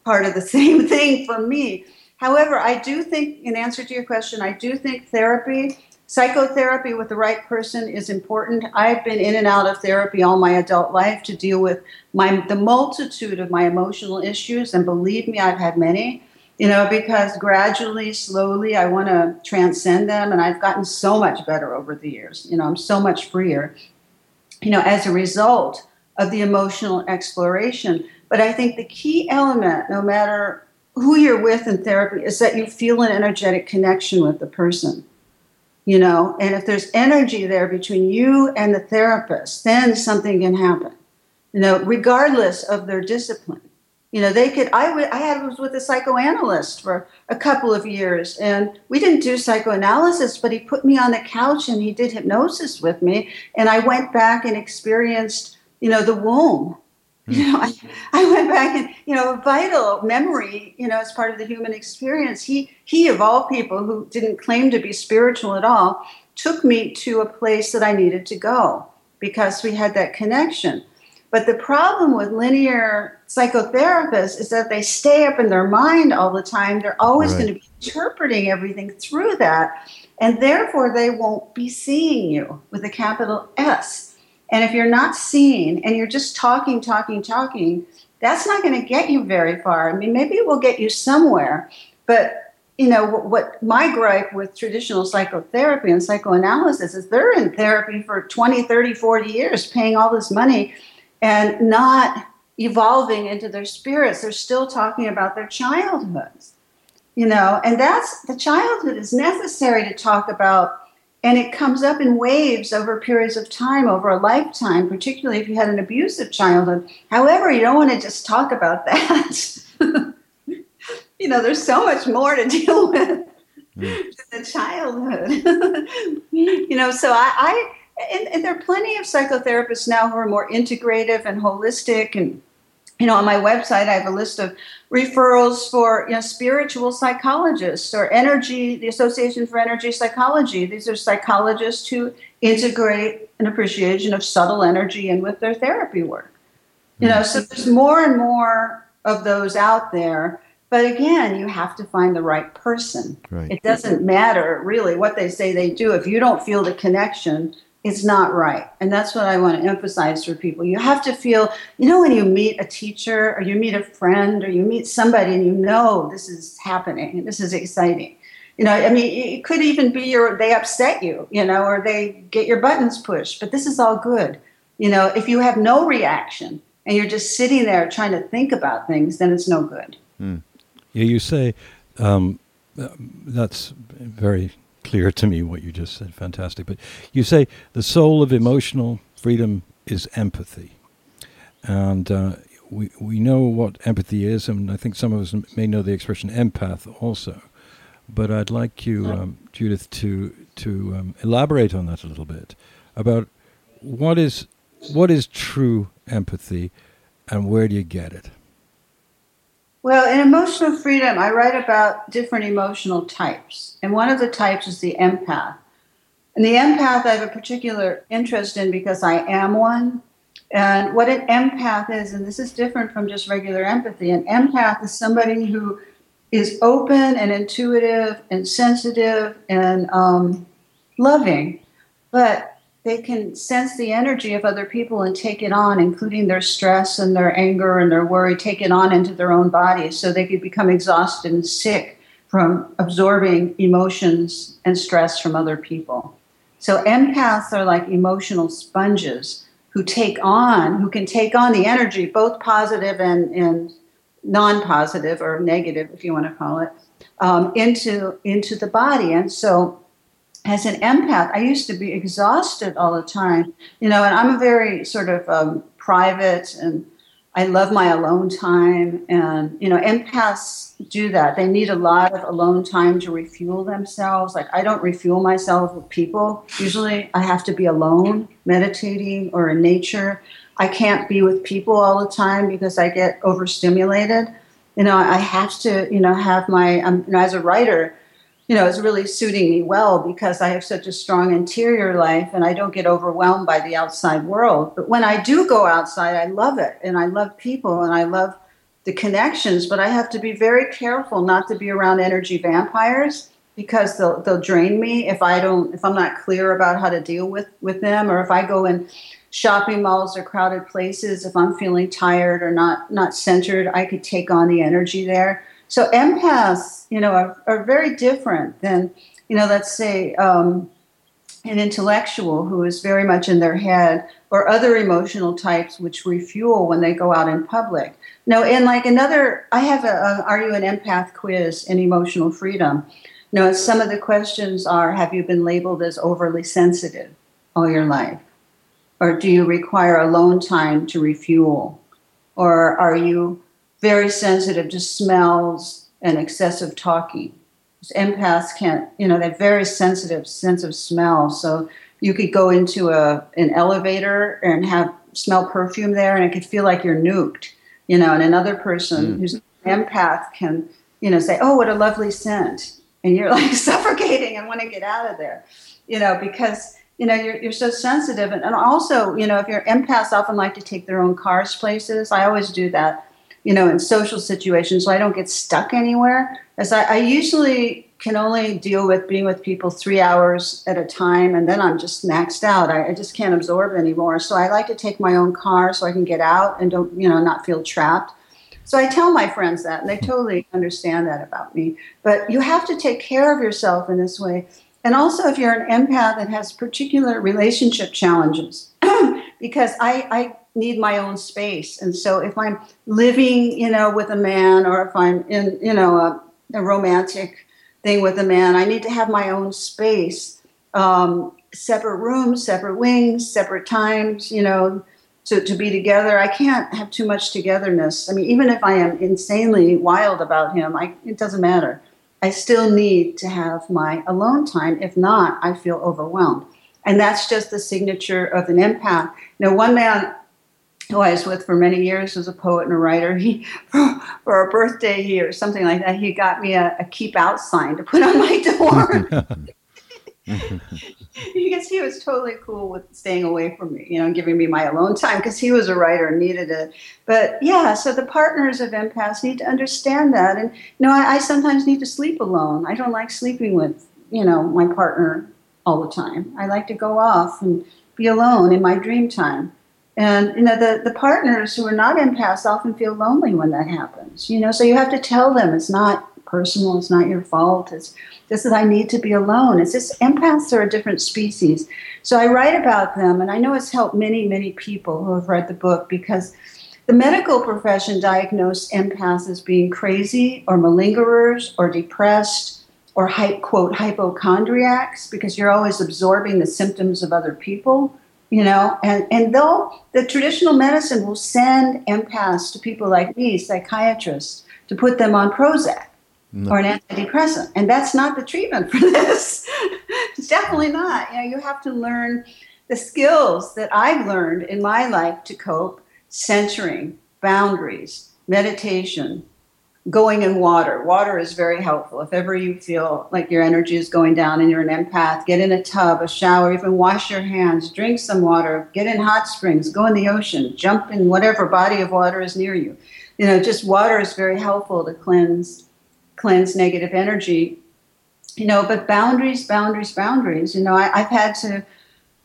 [0.08, 1.86] Part of the same thing for me.
[2.18, 5.78] However, I do think, in answer to your question, I do think therapy
[6.10, 8.64] Psychotherapy with the right person is important.
[8.74, 12.46] I've been in and out of therapy all my adult life to deal with my
[12.48, 16.24] the multitude of my emotional issues, and believe me, I've had many.
[16.60, 21.46] You know, because gradually, slowly, I want to transcend them, and I've gotten so much
[21.46, 22.48] better over the years.
[22.50, 23.76] You know, I'm so much freer.
[24.62, 25.86] You know, as a result
[26.18, 28.08] of the emotional exploration.
[28.30, 32.58] But I think the key element, no matter who you're with in therapy, is that
[32.58, 35.06] you feel an energetic connection with the person
[35.88, 36.36] you know?
[36.42, 40.92] And if there's energy there between you and the therapist then something can happen
[41.54, 43.62] you know regardless of their discipline.
[44.12, 47.86] You know they could I, w- I was with a psychoanalyst for a couple of
[47.86, 51.92] years and we didn't do psychoanalysis but he put me on the couch and he
[51.92, 56.78] did hypnosis with me and i went back and experienced you know the womb
[57.38, 57.74] you know, I,
[58.14, 61.74] I went back and, you know, vital memory, you know, as part of the human
[61.74, 62.42] experience.
[62.42, 66.94] He, he of all people who didn't claim to be spiritual at all, took me
[66.94, 68.88] to a place that I needed to go
[69.20, 70.86] because we had that connection.
[71.30, 76.32] But the problem with linear psychotherapists is that they stay up in their mind all
[76.32, 76.80] the time.
[76.80, 77.40] They're always right.
[77.40, 79.92] going to be interpreting everything through that.
[80.22, 84.07] And therefore, they won't be seeing you with a capital S
[84.50, 87.86] and if you're not seeing and you're just talking, talking, talking,
[88.20, 89.90] that's not going to get you very far.
[89.90, 91.70] I mean, maybe it will get you somewhere,
[92.06, 97.56] but you know what, what, my gripe with traditional psychotherapy and psychoanalysis is they're in
[97.56, 100.76] therapy for 20 30 40 years paying all this money
[101.22, 102.28] and not
[102.60, 106.54] evolving into their spirits they're still talking about their childhoods
[107.16, 110.87] you know and that's the childhood is necessary to talk about
[111.24, 115.48] and it comes up in waves over periods of time, over a lifetime, particularly if
[115.48, 116.90] you had an abusive childhood.
[117.10, 119.64] However, you don't want to just talk about that.
[121.20, 123.28] you know, there's so much more to deal with
[123.78, 124.16] mm.
[124.32, 125.32] the childhood.
[126.32, 127.74] you know, so I, I
[128.12, 132.42] and, and, there are plenty of psychotherapists now who are more integrative and holistic and
[133.00, 134.56] you know, on my website, I have a list of
[134.92, 140.66] referrals for you know, spiritual psychologists or energy, the Association for Energy Psychology.
[140.66, 146.34] These are psychologists who integrate an appreciation of subtle energy in with their therapy work.
[147.00, 150.42] You know, so there's more and more of those out there.
[150.70, 153.18] But again, you have to find the right person.
[153.30, 153.52] Right.
[153.52, 155.94] It doesn't matter really what they say they do.
[155.94, 157.56] If you don't feel the connection,
[157.88, 158.70] it's not right.
[158.80, 160.64] And that's what I want to emphasize for people.
[160.64, 163.84] You have to feel, you know, when you meet a teacher or you meet a
[163.84, 168.16] friend or you meet somebody and you know this is happening and this is exciting.
[168.58, 171.82] You know, I mean, it could even be your they upset you, you know, or
[171.84, 174.40] they get your buttons pushed, but this is all good.
[174.78, 178.52] You know, if you have no reaction and you're just sitting there trying to think
[178.52, 179.98] about things, then it's no good.
[180.20, 180.42] Mm.
[180.94, 181.54] Yeah, you say
[182.00, 182.40] um,
[182.76, 184.52] that's very
[184.88, 186.14] clear to me what you just said.
[186.14, 186.66] Fantastic.
[186.66, 186.78] But
[187.12, 190.72] you say the soul of emotional freedom is empathy.
[191.64, 192.36] And uh,
[192.70, 195.92] we, we know what empathy is, and I think some of us may know the
[195.92, 197.42] expression empath also.
[198.08, 202.56] But I'd like you, um, Judith, to, to um, elaborate on that a little bit
[202.96, 203.28] about
[203.82, 204.48] what is,
[204.94, 206.72] what is true empathy
[207.28, 208.30] and where do you get it?
[209.88, 213.78] Well, in Emotional Freedom, I write about different emotional types.
[213.82, 215.56] And one of the types is the empath.
[216.36, 220.04] And the empath I have a particular interest in because I am one.
[220.52, 224.84] And what an empath is, and this is different from just regular empathy, an empath
[224.84, 225.80] is somebody who
[226.34, 230.46] is open and intuitive and sensitive and um,
[230.98, 231.62] loving,
[232.12, 232.57] but
[232.88, 237.00] they can sense the energy of other people and take it on, including their stress
[237.00, 240.26] and their anger and their worry, take it on into their own bodies so they
[240.26, 246.18] could become exhausted and sick from absorbing emotions and stress from other people.
[246.60, 252.06] So empaths are like emotional sponges who take on, who can take on the energy,
[252.06, 253.70] both positive and, and
[254.24, 256.70] non-positive or negative, if you want to call it,
[257.20, 259.12] um, into into the body.
[259.12, 259.84] And so
[260.48, 264.36] as an empath, I used to be exhausted all the time, you know, and I'm
[264.36, 266.86] a very sort of um, private and
[267.36, 269.06] I love my alone time.
[269.10, 271.36] And, you know, empaths do that.
[271.36, 274.34] They need a lot of alone time to refuel themselves.
[274.34, 276.44] Like, I don't refuel myself with people.
[276.58, 280.24] Usually, I have to be alone, meditating or in nature.
[280.58, 284.30] I can't be with people all the time because I get overstimulated.
[284.76, 287.94] You know, I have to, you know, have my, um, you know, as a writer,
[288.48, 292.30] you know, is really suiting me well because I have such a strong interior life
[292.34, 294.74] and I don't get overwhelmed by the outside world.
[294.76, 298.04] But when I do go outside, I love it and I love people and I
[298.04, 298.36] love
[298.86, 303.30] the connections, but I have to be very careful not to be around energy vampires
[303.58, 307.02] because they'll they'll drain me if I don't if I'm not clear about how to
[307.02, 308.88] deal with with them or if I go in
[309.32, 314.06] shopping malls or crowded places if I'm feeling tired or not not centered, I could
[314.06, 315.44] take on the energy there.
[315.68, 318.92] So empaths, you know, are, are very different than,
[319.28, 320.70] you know, let's say um,
[321.44, 326.68] an intellectual who is very much in their head or other emotional types which refuel
[326.68, 327.98] when they go out in public.
[328.26, 332.32] No, and like another, I have a, a Are You an Empath quiz in Emotional
[332.32, 332.86] Freedom.
[333.32, 337.12] No, some of the questions are Have you been labeled as overly sensitive
[337.56, 338.20] all your life?
[339.00, 341.82] Or do you require alone time to refuel?
[342.36, 343.44] Or are you
[343.82, 347.38] very sensitive to smells and excessive talking.
[347.96, 351.30] Empaths can't, you know, they have very sensitive sense of smell.
[351.30, 351.70] So
[352.02, 356.46] you could go into a an elevator and have smell perfume there, and it could
[356.46, 357.52] feel like you're nuked,
[357.88, 358.14] you know.
[358.14, 359.20] And another person mm.
[359.20, 360.68] who's an empath can,
[361.00, 364.70] you know, say, "Oh, what a lovely scent," and you're like suffocating and want to
[364.70, 365.46] get out of there,
[365.88, 369.48] you know, because you know you're, you're so sensitive and, and also you know if
[369.48, 373.08] you're empaths often like to take their own cars places i always do that
[373.48, 376.38] you know, in social situations so I don't get stuck anywhere.
[376.58, 380.84] As I, I usually can only deal with being with people three hours at a
[380.84, 382.70] time, and then I'm just maxed out.
[382.70, 384.20] I, I, just can't absorb anymore.
[384.20, 386.92] So I like to take my own car so I can get out and don't,
[387.00, 388.12] you know, not feel trapped.
[388.66, 391.78] So I tell my friends that, and they totally understand that about me.
[392.04, 394.46] But you have to take care of yourself in this way.
[394.84, 398.72] And also, if you're an empath that has particular relationship challenges,
[399.40, 401.82] because I, I need my own space.
[401.82, 405.74] And so if I'm living, you know, with a man or if I'm in, you
[405.74, 406.24] know, a,
[406.54, 407.46] a romantic
[407.84, 410.42] thing with a man, I need to have my own space,
[410.74, 414.84] um, separate rooms, separate wings, separate times, you know,
[415.26, 416.18] to, to be together.
[416.18, 418.10] I can't have too much togetherness.
[418.10, 421.82] I mean, even if I am insanely wild about him, I, it doesn't matter.
[422.22, 424.82] I still need to have my alone time.
[424.82, 426.46] If not, I feel overwhelmed.
[426.86, 429.14] And that's just the signature of an empath.
[429.40, 430.16] Now, one man
[430.90, 433.18] who I was with for many years, was a poet and a writer.
[433.18, 433.46] He,
[434.24, 437.40] for a birthday he, or something like that, he got me a, a keep out
[437.40, 439.28] sign to put on my door.
[440.26, 440.62] You,
[441.34, 444.64] because he was totally cool with staying away from me, you know, giving me my
[444.64, 446.74] alone time because he was a writer and needed it.
[447.06, 450.38] But yeah, so the partners of empaths need to understand that.
[450.38, 452.66] And, you know, I, I sometimes need to sleep alone.
[452.66, 455.30] I don't like sleeping with, you know, my partner
[455.66, 456.34] all the time.
[456.38, 457.66] I like to go off and
[457.98, 459.52] be alone in my dream time.
[459.98, 463.68] And you know, the, the partners who are not empaths often feel lonely when that
[463.68, 464.30] happens.
[464.30, 467.72] You know, so you have to tell them it's not personal, it's not your fault.
[467.72, 467.96] It's
[468.30, 469.60] this is I need to be alone.
[469.60, 471.68] It's just empaths are a different species.
[472.04, 475.30] So I write about them and I know it's helped many, many people who have
[475.30, 476.36] read the book because
[476.86, 482.64] the medical profession diagnosed empaths as being crazy or malingerers or depressed
[482.98, 483.10] or
[483.42, 487.98] quote hypochondriacs because you're always absorbing the symptoms of other people
[488.30, 488.78] you know?
[488.84, 494.76] And and though the traditional medicine will send empaths to people like me psychiatrists to
[494.76, 495.86] put them on prozac
[496.34, 496.52] no.
[496.52, 497.54] or an antidepressant.
[497.56, 499.48] And that's not the treatment for this.
[500.18, 501.10] It's definitely not.
[501.14, 502.26] You know you have to learn
[502.68, 509.24] the skills that i've learned in my life to cope centering boundaries meditation
[509.90, 510.84] going in water.
[510.84, 512.02] Water is very helpful.
[512.02, 515.40] If ever you feel like your energy is going down and you're an empath, get
[515.40, 519.28] in a tub, a shower, even wash your hands, drink some water, get in hot
[519.28, 522.76] springs, go in the ocean, jump in whatever body of water is near you.
[523.18, 525.66] You know, just water is very helpful to cleanse
[526.18, 527.60] cleanse negative energy.
[528.36, 530.54] You know, but boundaries, boundaries, boundaries.
[530.54, 531.66] You know, I, I've had to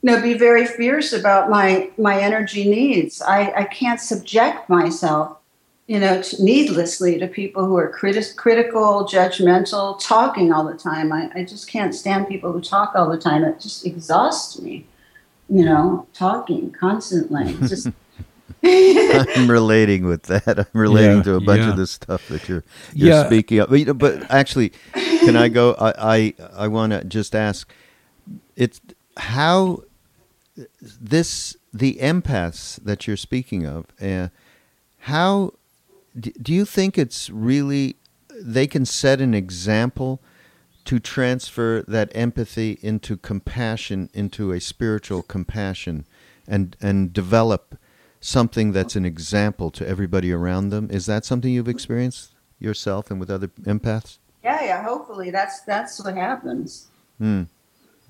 [0.02, 5.38] you know be very fierce about my my energy needs i i can't subject myself
[5.86, 11.12] you know, needlessly to people who are criti- critical, judgmental, talking all the time.
[11.12, 13.44] I, I just can't stand people who talk all the time.
[13.44, 14.86] It just exhausts me,
[15.48, 17.54] you know, talking constantly.
[17.66, 17.88] just.
[18.64, 20.56] I'm relating with that.
[20.56, 21.70] I'm relating yeah, to a bunch yeah.
[21.70, 23.26] of this stuff that you're you're yeah.
[23.26, 23.70] speaking of.
[23.70, 25.74] But, you know, but actually, can I go?
[25.80, 27.68] I I, I want to just ask.
[28.54, 28.80] It's
[29.16, 29.82] how
[30.80, 33.86] this the empaths that you're speaking of.
[34.00, 34.28] Uh,
[35.00, 35.54] how
[36.18, 37.96] do you think it's really
[38.40, 40.20] they can set an example
[40.84, 46.04] to transfer that empathy into compassion into a spiritual compassion
[46.46, 47.78] and and develop
[48.20, 50.88] something that's an example to everybody around them?
[50.90, 54.18] Is that something you've experienced yourself and with other empaths?
[54.42, 55.30] Yeah yeah hopefully.
[55.30, 56.88] That's that's what happens.
[57.18, 57.42] Hmm.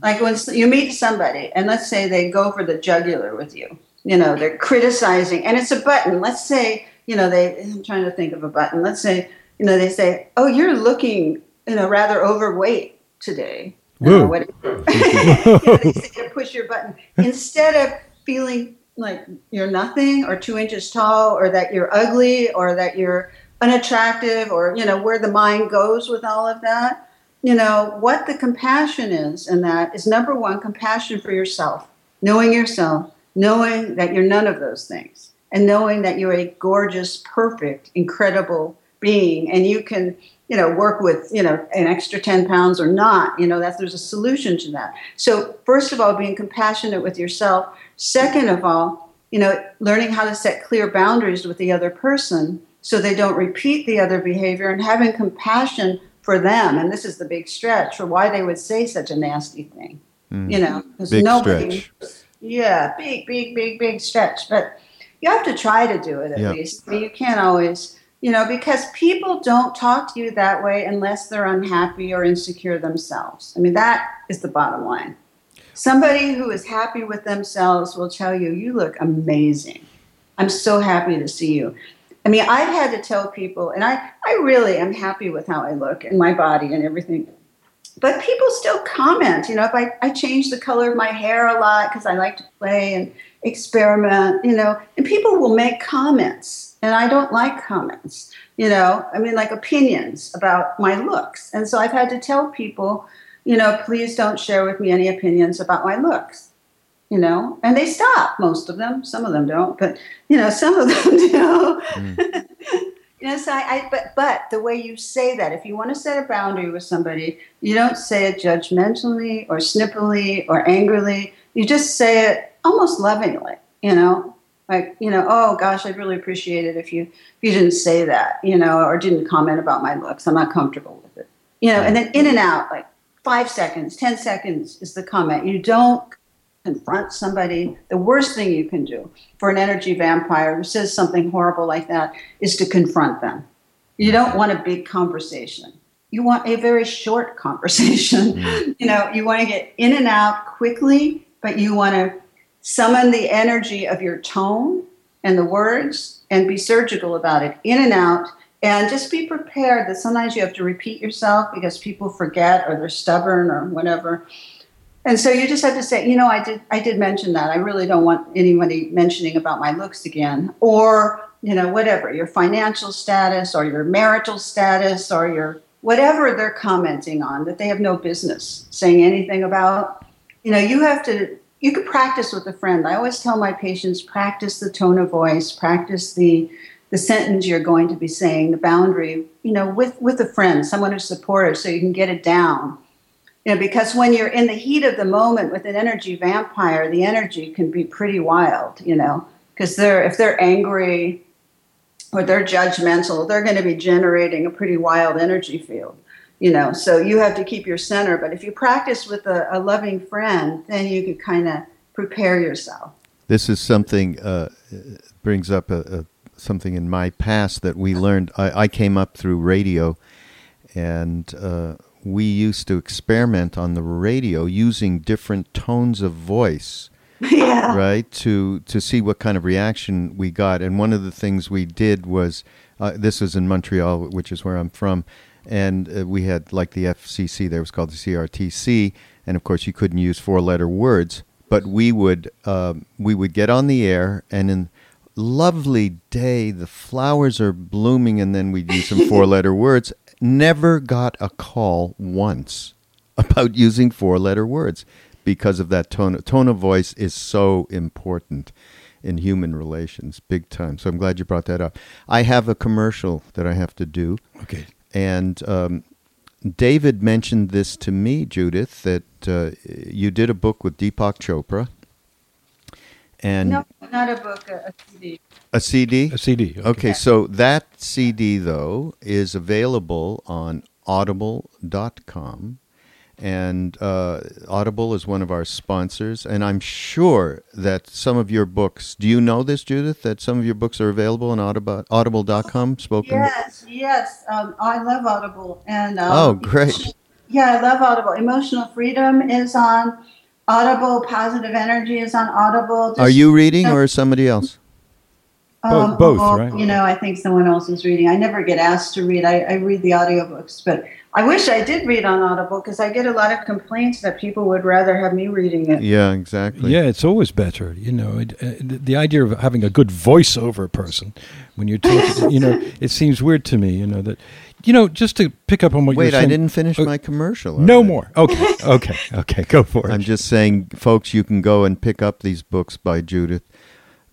[0.00, 3.78] like when you meet somebody and let's say they go for the jugular with you.
[4.04, 6.20] You know they're criticizing and it's a button.
[6.20, 8.82] Let's say you know, they, I'm trying to think of a button.
[8.82, 13.76] Let's say, you know, they say, oh, you're looking, you know, rather overweight today.
[13.98, 14.32] Whoa.
[14.32, 16.94] Uh, you know, they say to push your button.
[17.18, 22.74] Instead of feeling like you're nothing or two inches tall or that you're ugly or
[22.74, 27.08] that you're unattractive or, you know, where the mind goes with all of that,
[27.42, 31.88] you know, what the compassion is in that is number one, compassion for yourself,
[32.20, 37.18] knowing yourself, knowing that you're none of those things and knowing that you're a gorgeous,
[37.18, 40.16] perfect, incredible being, and you can,
[40.48, 43.78] you know, work with, you know, an extra 10 pounds or not, you know, that
[43.78, 44.94] there's a solution to that.
[45.16, 47.76] So, first of all, being compassionate with yourself.
[47.96, 52.62] Second of all, you know, learning how to set clear boundaries with the other person
[52.80, 56.78] so they don't repeat the other behavior and having compassion for them.
[56.78, 60.00] And this is the big stretch for why they would say such a nasty thing.
[60.32, 60.52] Mm.
[60.52, 61.80] You know, because nobody.
[61.80, 62.10] Stretch.
[62.40, 64.48] Yeah, big, big, big, big stretch.
[64.48, 64.78] But
[65.22, 66.54] you have to try to do it at yep.
[66.54, 66.86] least.
[66.88, 71.46] You can't always, you know, because people don't talk to you that way unless they're
[71.46, 73.54] unhappy or insecure themselves.
[73.56, 75.16] I mean, that is the bottom line.
[75.74, 79.86] Somebody who is happy with themselves will tell you, you look amazing.
[80.38, 81.74] I'm so happy to see you.
[82.26, 85.62] I mean, I've had to tell people, and I, I really am happy with how
[85.62, 87.28] I look and my body and everything.
[88.00, 91.46] But people still comment, you know, if I, I change the color of my hair
[91.46, 95.80] a lot because I like to play and experiment, you know, and people will make
[95.80, 101.52] comments, and I don't like comments, you know, I mean, like opinions about my looks.
[101.52, 103.06] And so I've had to tell people,
[103.44, 106.50] you know, please don't share with me any opinions about my looks,
[107.10, 110.50] you know, and they stop, most of them, some of them don't, but, you know,
[110.50, 111.82] some of them do.
[111.94, 112.46] Mm.
[113.22, 115.90] you know, so I, I, but, but the way you say that, if you want
[115.90, 121.32] to set a boundary with somebody, you don't say it judgmentally or snippily or angrily.
[121.54, 124.34] You just say it almost lovingly, you know,
[124.68, 128.04] like, you know, oh gosh, I'd really appreciate it if you if you didn't say
[128.04, 130.26] that, you know, or didn't comment about my looks.
[130.26, 131.28] I'm not comfortable with it.
[131.60, 132.86] You know, and then in and out, like
[133.22, 135.46] five seconds, ten seconds is the comment.
[135.46, 136.02] You don't
[136.64, 141.30] confront somebody, the worst thing you can do for an energy vampire who says something
[141.30, 143.44] horrible like that is to confront them.
[143.96, 145.72] You don't want a big conversation.
[146.10, 148.34] You want a very short conversation.
[148.34, 148.76] Mm.
[148.78, 152.14] You know, you want to get in and out quickly, but you want to
[152.60, 154.84] summon the energy of your tone
[155.24, 158.28] and the words and be surgical about it, in and out.
[158.64, 162.76] And just be prepared that sometimes you have to repeat yourself because people forget or
[162.76, 164.24] they're stubborn or whatever.
[165.04, 167.50] And so you just have to say, you know, I did I did mention that.
[167.50, 170.54] I really don't want anybody mentioning about my looks again.
[170.60, 176.52] Or, you know, whatever, your financial status or your marital status or your whatever they're
[176.52, 180.06] commenting on that they have no business saying anything about.
[180.44, 182.86] You know, you have to you could practice with a friend.
[182.86, 186.48] I always tell my patients practice the tone of voice, practice the
[186.90, 190.64] the sentence you're going to be saying, the boundary, you know, with with a friend,
[190.64, 192.78] someone who's supportive so you can get it down
[193.44, 196.90] you know, because when you're in the heat of the moment with an energy vampire,
[196.90, 201.22] the energy can be pretty wild, you know, because they're if they're angry
[202.12, 205.96] or they're judgmental, they're going to be generating a pretty wild energy field,
[206.38, 206.72] you know.
[206.72, 208.16] So you have to keep your center.
[208.16, 211.62] But if you practice with a, a loving friend, then you can kind of
[211.94, 212.92] prepare yourself.
[213.28, 214.50] This is something uh,
[215.22, 218.30] brings up a, a, something in my past that we learned.
[218.36, 219.96] I, I came up through radio,
[220.74, 221.74] and uh,
[222.04, 226.90] we used to experiment on the radio using different tones of voice.
[227.30, 227.76] Yeah.
[227.76, 231.48] Right to to see what kind of reaction we got, and one of the things
[231.48, 232.42] we did was
[232.80, 235.04] uh, this was in Montreal, which is where I'm from,
[235.46, 238.92] and uh, we had like the FCC there was called the CRTC,
[239.24, 243.34] and of course you couldn't use four letter words, but we would um, we would
[243.34, 244.68] get on the air, and in
[245.14, 249.92] lovely day, the flowers are blooming, and then we'd use some four letter words,
[250.22, 252.74] never got a call once
[253.18, 254.86] about using four letter words
[255.24, 256.16] because of that tone.
[256.22, 258.52] Tone of voice is so important
[259.02, 260.78] in human relations, big time.
[260.78, 261.78] So I'm glad you brought that up.
[262.08, 264.16] I have a commercial that I have to do.
[264.42, 264.66] Okay.
[264.94, 265.84] And um,
[266.56, 271.68] David mentioned this to me, Judith, that uh, you did a book with Deepak Chopra.
[273.22, 275.20] And no, not a book, a, a CD.
[275.52, 276.10] A CD?
[276.12, 276.54] A CD.
[276.58, 276.68] Okay.
[276.68, 282.58] okay, so that CD, though, is available on audible.com.
[283.18, 286.26] And uh, Audible is one of our sponsors.
[286.26, 290.40] And I'm sure that some of your books, do you know this, Judith, that some
[290.40, 293.18] of your books are available on Audible, audible.com spoken?
[293.18, 294.24] Yes, yes.
[294.28, 295.62] Um, I love Audible.
[295.68, 296.94] and um, Oh, great.
[297.28, 298.12] Yeah, I love Audible.
[298.12, 300.04] Emotional Freedom is on
[300.52, 301.04] Audible.
[301.08, 302.90] Positive Energy is on Audible.
[302.90, 304.58] Just, Are you reading or somebody else?
[305.64, 306.58] Um, both, well, right?
[306.58, 308.08] You know, I think someone else is reading.
[308.08, 309.24] I never get asked to read.
[309.24, 310.84] I, I read the audiobooks, but
[311.14, 314.18] I wish I did read on Audible because I get a lot of complaints that
[314.18, 315.82] people would rather have me reading it.
[315.82, 316.72] Yeah, exactly.
[316.72, 317.74] Yeah, it's always better.
[317.74, 321.12] You know, it, uh, the idea of having a good voiceover person
[321.54, 323.70] when you're talking, you know, it seems weird to me.
[323.70, 324.18] You know that
[324.64, 326.22] you know, just to pick up on what Wait, you're saying.
[326.22, 327.58] Wait, I didn't finish uh, my commercial.
[327.58, 328.10] No more.
[328.16, 329.42] Okay, okay, okay.
[329.44, 329.92] Go for it.
[329.92, 333.42] I'm just saying, folks, you can go and pick up these books by Judith,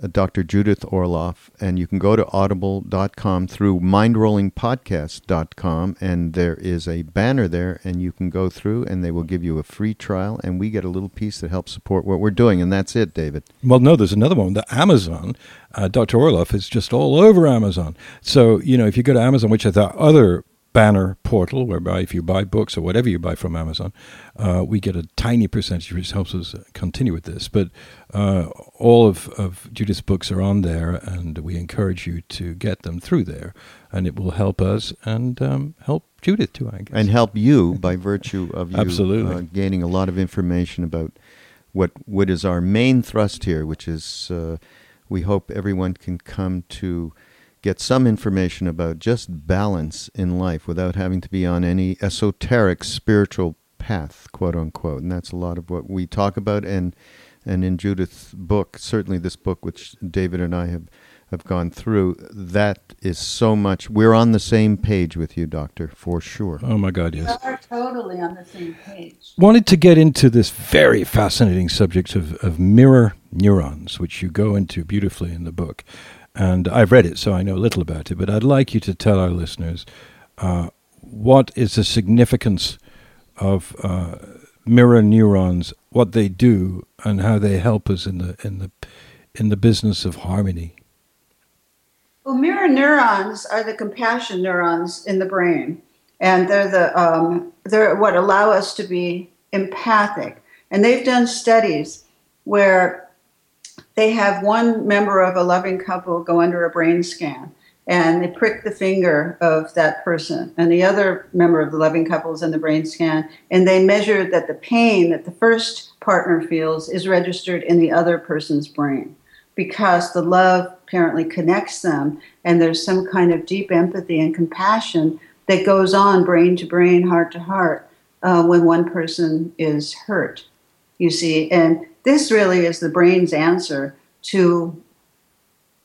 [0.08, 0.44] Dr.
[0.44, 7.48] Judith Orloff, and you can go to audible.com through mindrollingpodcast.com, and there is a banner
[7.48, 10.60] there, and you can go through, and they will give you a free trial, and
[10.60, 13.44] we get a little piece that helps support what we're doing, and that's it, David.
[13.64, 14.54] Well, no, there's another one.
[14.54, 15.36] The Amazon,
[15.76, 16.18] uh, Dr.
[16.18, 17.98] Orloff is just all over Amazon.
[18.22, 20.46] So, you know, if you go to Amazon, which is our other
[20.80, 23.92] banner portal whereby if you buy books or whatever you buy from Amazon,
[24.38, 27.50] uh, we get a tiny percentage, which helps us continue with this.
[27.50, 27.70] But
[28.14, 32.84] uh, all of, of Judith's books are on there, and we encourage you to get
[32.84, 33.54] them through there,
[33.92, 36.96] and it will help us and um, help Judith too, I guess.
[36.96, 39.36] And help you by virtue of you Absolutely.
[39.36, 41.12] Uh, gaining a lot of information about
[41.74, 44.56] what what is our main thrust here, which is uh,
[45.10, 47.12] we hope everyone can come to
[47.62, 52.84] get some information about just balance in life without having to be on any esoteric
[52.84, 55.02] spiritual path, quote unquote.
[55.02, 56.66] And that's a lot of what we talk about.
[56.66, 56.96] And
[57.46, 60.84] and in Judith's book, certainly this book, which David and I have
[61.32, 63.88] have gone through, that is so much.
[63.88, 66.60] We're on the same page with you, Doctor, for sure.
[66.64, 67.38] Oh my God, yes.
[67.44, 69.34] We are totally on the same page.
[69.38, 74.56] Wanted to get into this very fascinating subject of, of mirror neurons, which you go
[74.56, 75.84] into beautifully in the book
[76.36, 78.16] and I've read it, so I know a little about it.
[78.16, 79.86] But I'd like you to tell our listeners
[80.38, 80.70] uh,
[81.02, 82.78] what is the significance
[83.38, 84.18] of uh,
[84.66, 88.72] mirror neurons, what they do, and how they help us in the in the
[89.36, 90.76] in the business of harmony.
[92.24, 95.82] Well, mirror neurons are the compassion neurons in the brain,
[96.20, 100.42] and they're the um, they're what allow us to be empathic.
[100.72, 102.04] And they've done studies
[102.44, 103.09] where
[104.00, 107.52] they have one member of a loving couple go under a brain scan
[107.86, 110.54] and they prick the finger of that person.
[110.56, 113.84] And the other member of the loving couple is in the brain scan and they
[113.84, 118.70] measure that the pain that the first partner feels is registered in the other person's
[118.70, 119.18] brain
[119.56, 125.20] because the love apparently connects them and there's some kind of deep empathy and compassion
[125.48, 127.90] that goes on brain to brain heart to heart
[128.24, 130.46] uh, when one person is hurt
[131.00, 131.50] you see.
[131.50, 134.82] And this really is the brain's answer to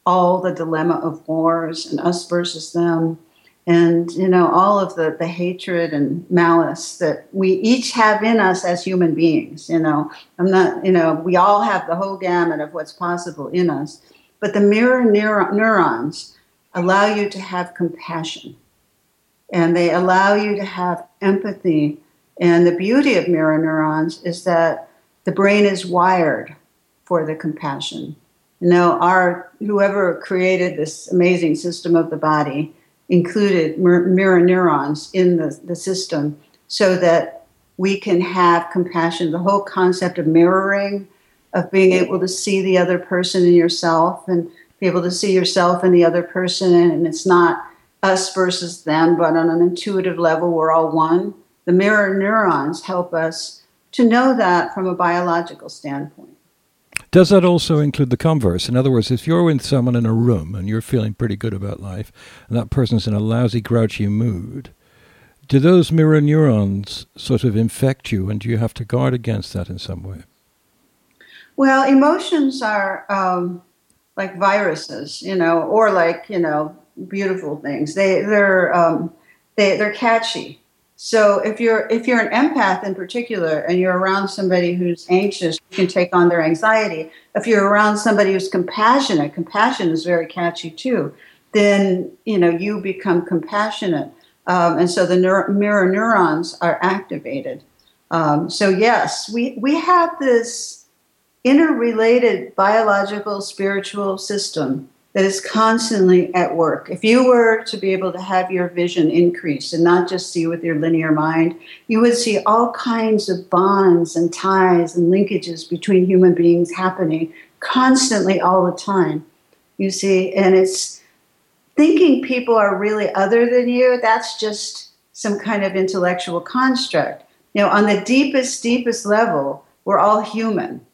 [0.06, 3.18] all the dilemma of wars and us versus them.
[3.66, 8.38] And you know all of the the hatred and malice that we each have in
[8.38, 10.10] us as human beings you know.
[10.38, 14.02] I'm not you know we all have the whole gamut of what's possible in us.
[14.40, 16.36] But the mirror neuro- neurons
[16.74, 18.56] allow you to have compassion.
[19.52, 21.98] And they allow you to have empathy.
[22.40, 24.88] And the beauty of mirror neurons is that
[25.24, 26.54] the brain is wired
[27.04, 28.16] for the compassion
[28.64, 32.74] you know, our whoever created this amazing system of the body
[33.10, 37.46] included mirror neurons in the, the system so that
[37.76, 39.32] we can have compassion.
[39.32, 41.06] The whole concept of mirroring,
[41.52, 44.50] of being able to see the other person in yourself and
[44.80, 47.70] be able to see yourself in the other person, and it's not
[48.02, 51.34] us versus them, but on an intuitive level, we're all one.
[51.66, 53.62] The mirror neurons help us
[53.94, 56.36] to know that from a biological standpoint.
[57.12, 58.68] Does that also include the converse?
[58.68, 61.54] In other words, if you're with someone in a room and you're feeling pretty good
[61.54, 62.10] about life,
[62.48, 64.70] and that person's in a lousy, grouchy mood,
[65.46, 69.52] do those mirror neurons sort of infect you, and do you have to guard against
[69.52, 70.24] that in some way?
[71.56, 73.62] Well, emotions are um,
[74.16, 76.76] like viruses, you know, or like you know,
[77.06, 77.94] beautiful things.
[77.94, 79.12] They they're um,
[79.54, 80.63] they they're catchy.
[80.96, 85.58] So if you're if you're an empath in particular and you're around somebody who's anxious,
[85.70, 87.10] you can take on their anxiety.
[87.34, 91.12] If you're around somebody who's compassionate, compassion is very catchy too.
[91.52, 94.10] Then you know you become compassionate,
[94.46, 97.64] um, and so the neur- mirror neurons are activated.
[98.10, 100.86] Um, so yes, we we have this
[101.42, 106.90] interrelated biological spiritual system that is constantly at work.
[106.90, 110.48] If you were to be able to have your vision increase and not just see
[110.48, 115.70] with your linear mind, you would see all kinds of bonds and ties and linkages
[115.70, 119.24] between human beings happening constantly all the time.
[119.78, 121.00] You see, and it's
[121.76, 127.24] thinking people are really other than you, that's just some kind of intellectual construct.
[127.52, 130.84] You know, on the deepest, deepest level, we're all human.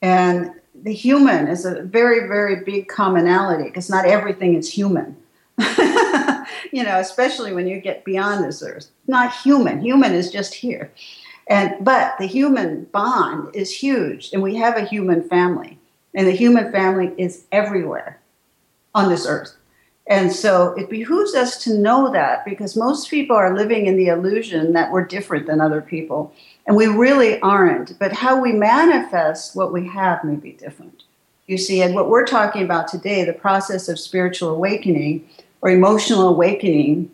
[0.00, 0.50] And
[0.84, 5.16] the human is a very, very big commonality because not everything is human.
[5.58, 8.88] you know, especially when you get beyond this earth.
[9.06, 9.80] Not human.
[9.80, 10.92] Human is just here.
[11.48, 15.78] And but the human bond is huge, and we have a human family.
[16.14, 18.20] And the human family is everywhere
[18.94, 19.56] on this earth.
[20.06, 24.08] And so it behooves us to know that because most people are living in the
[24.08, 26.32] illusion that we're different than other people.
[26.66, 27.98] And we really aren't.
[27.98, 31.04] But how we manifest what we have may be different.
[31.46, 35.28] You see, and what we're talking about today, the process of spiritual awakening
[35.60, 37.10] or emotional awakening,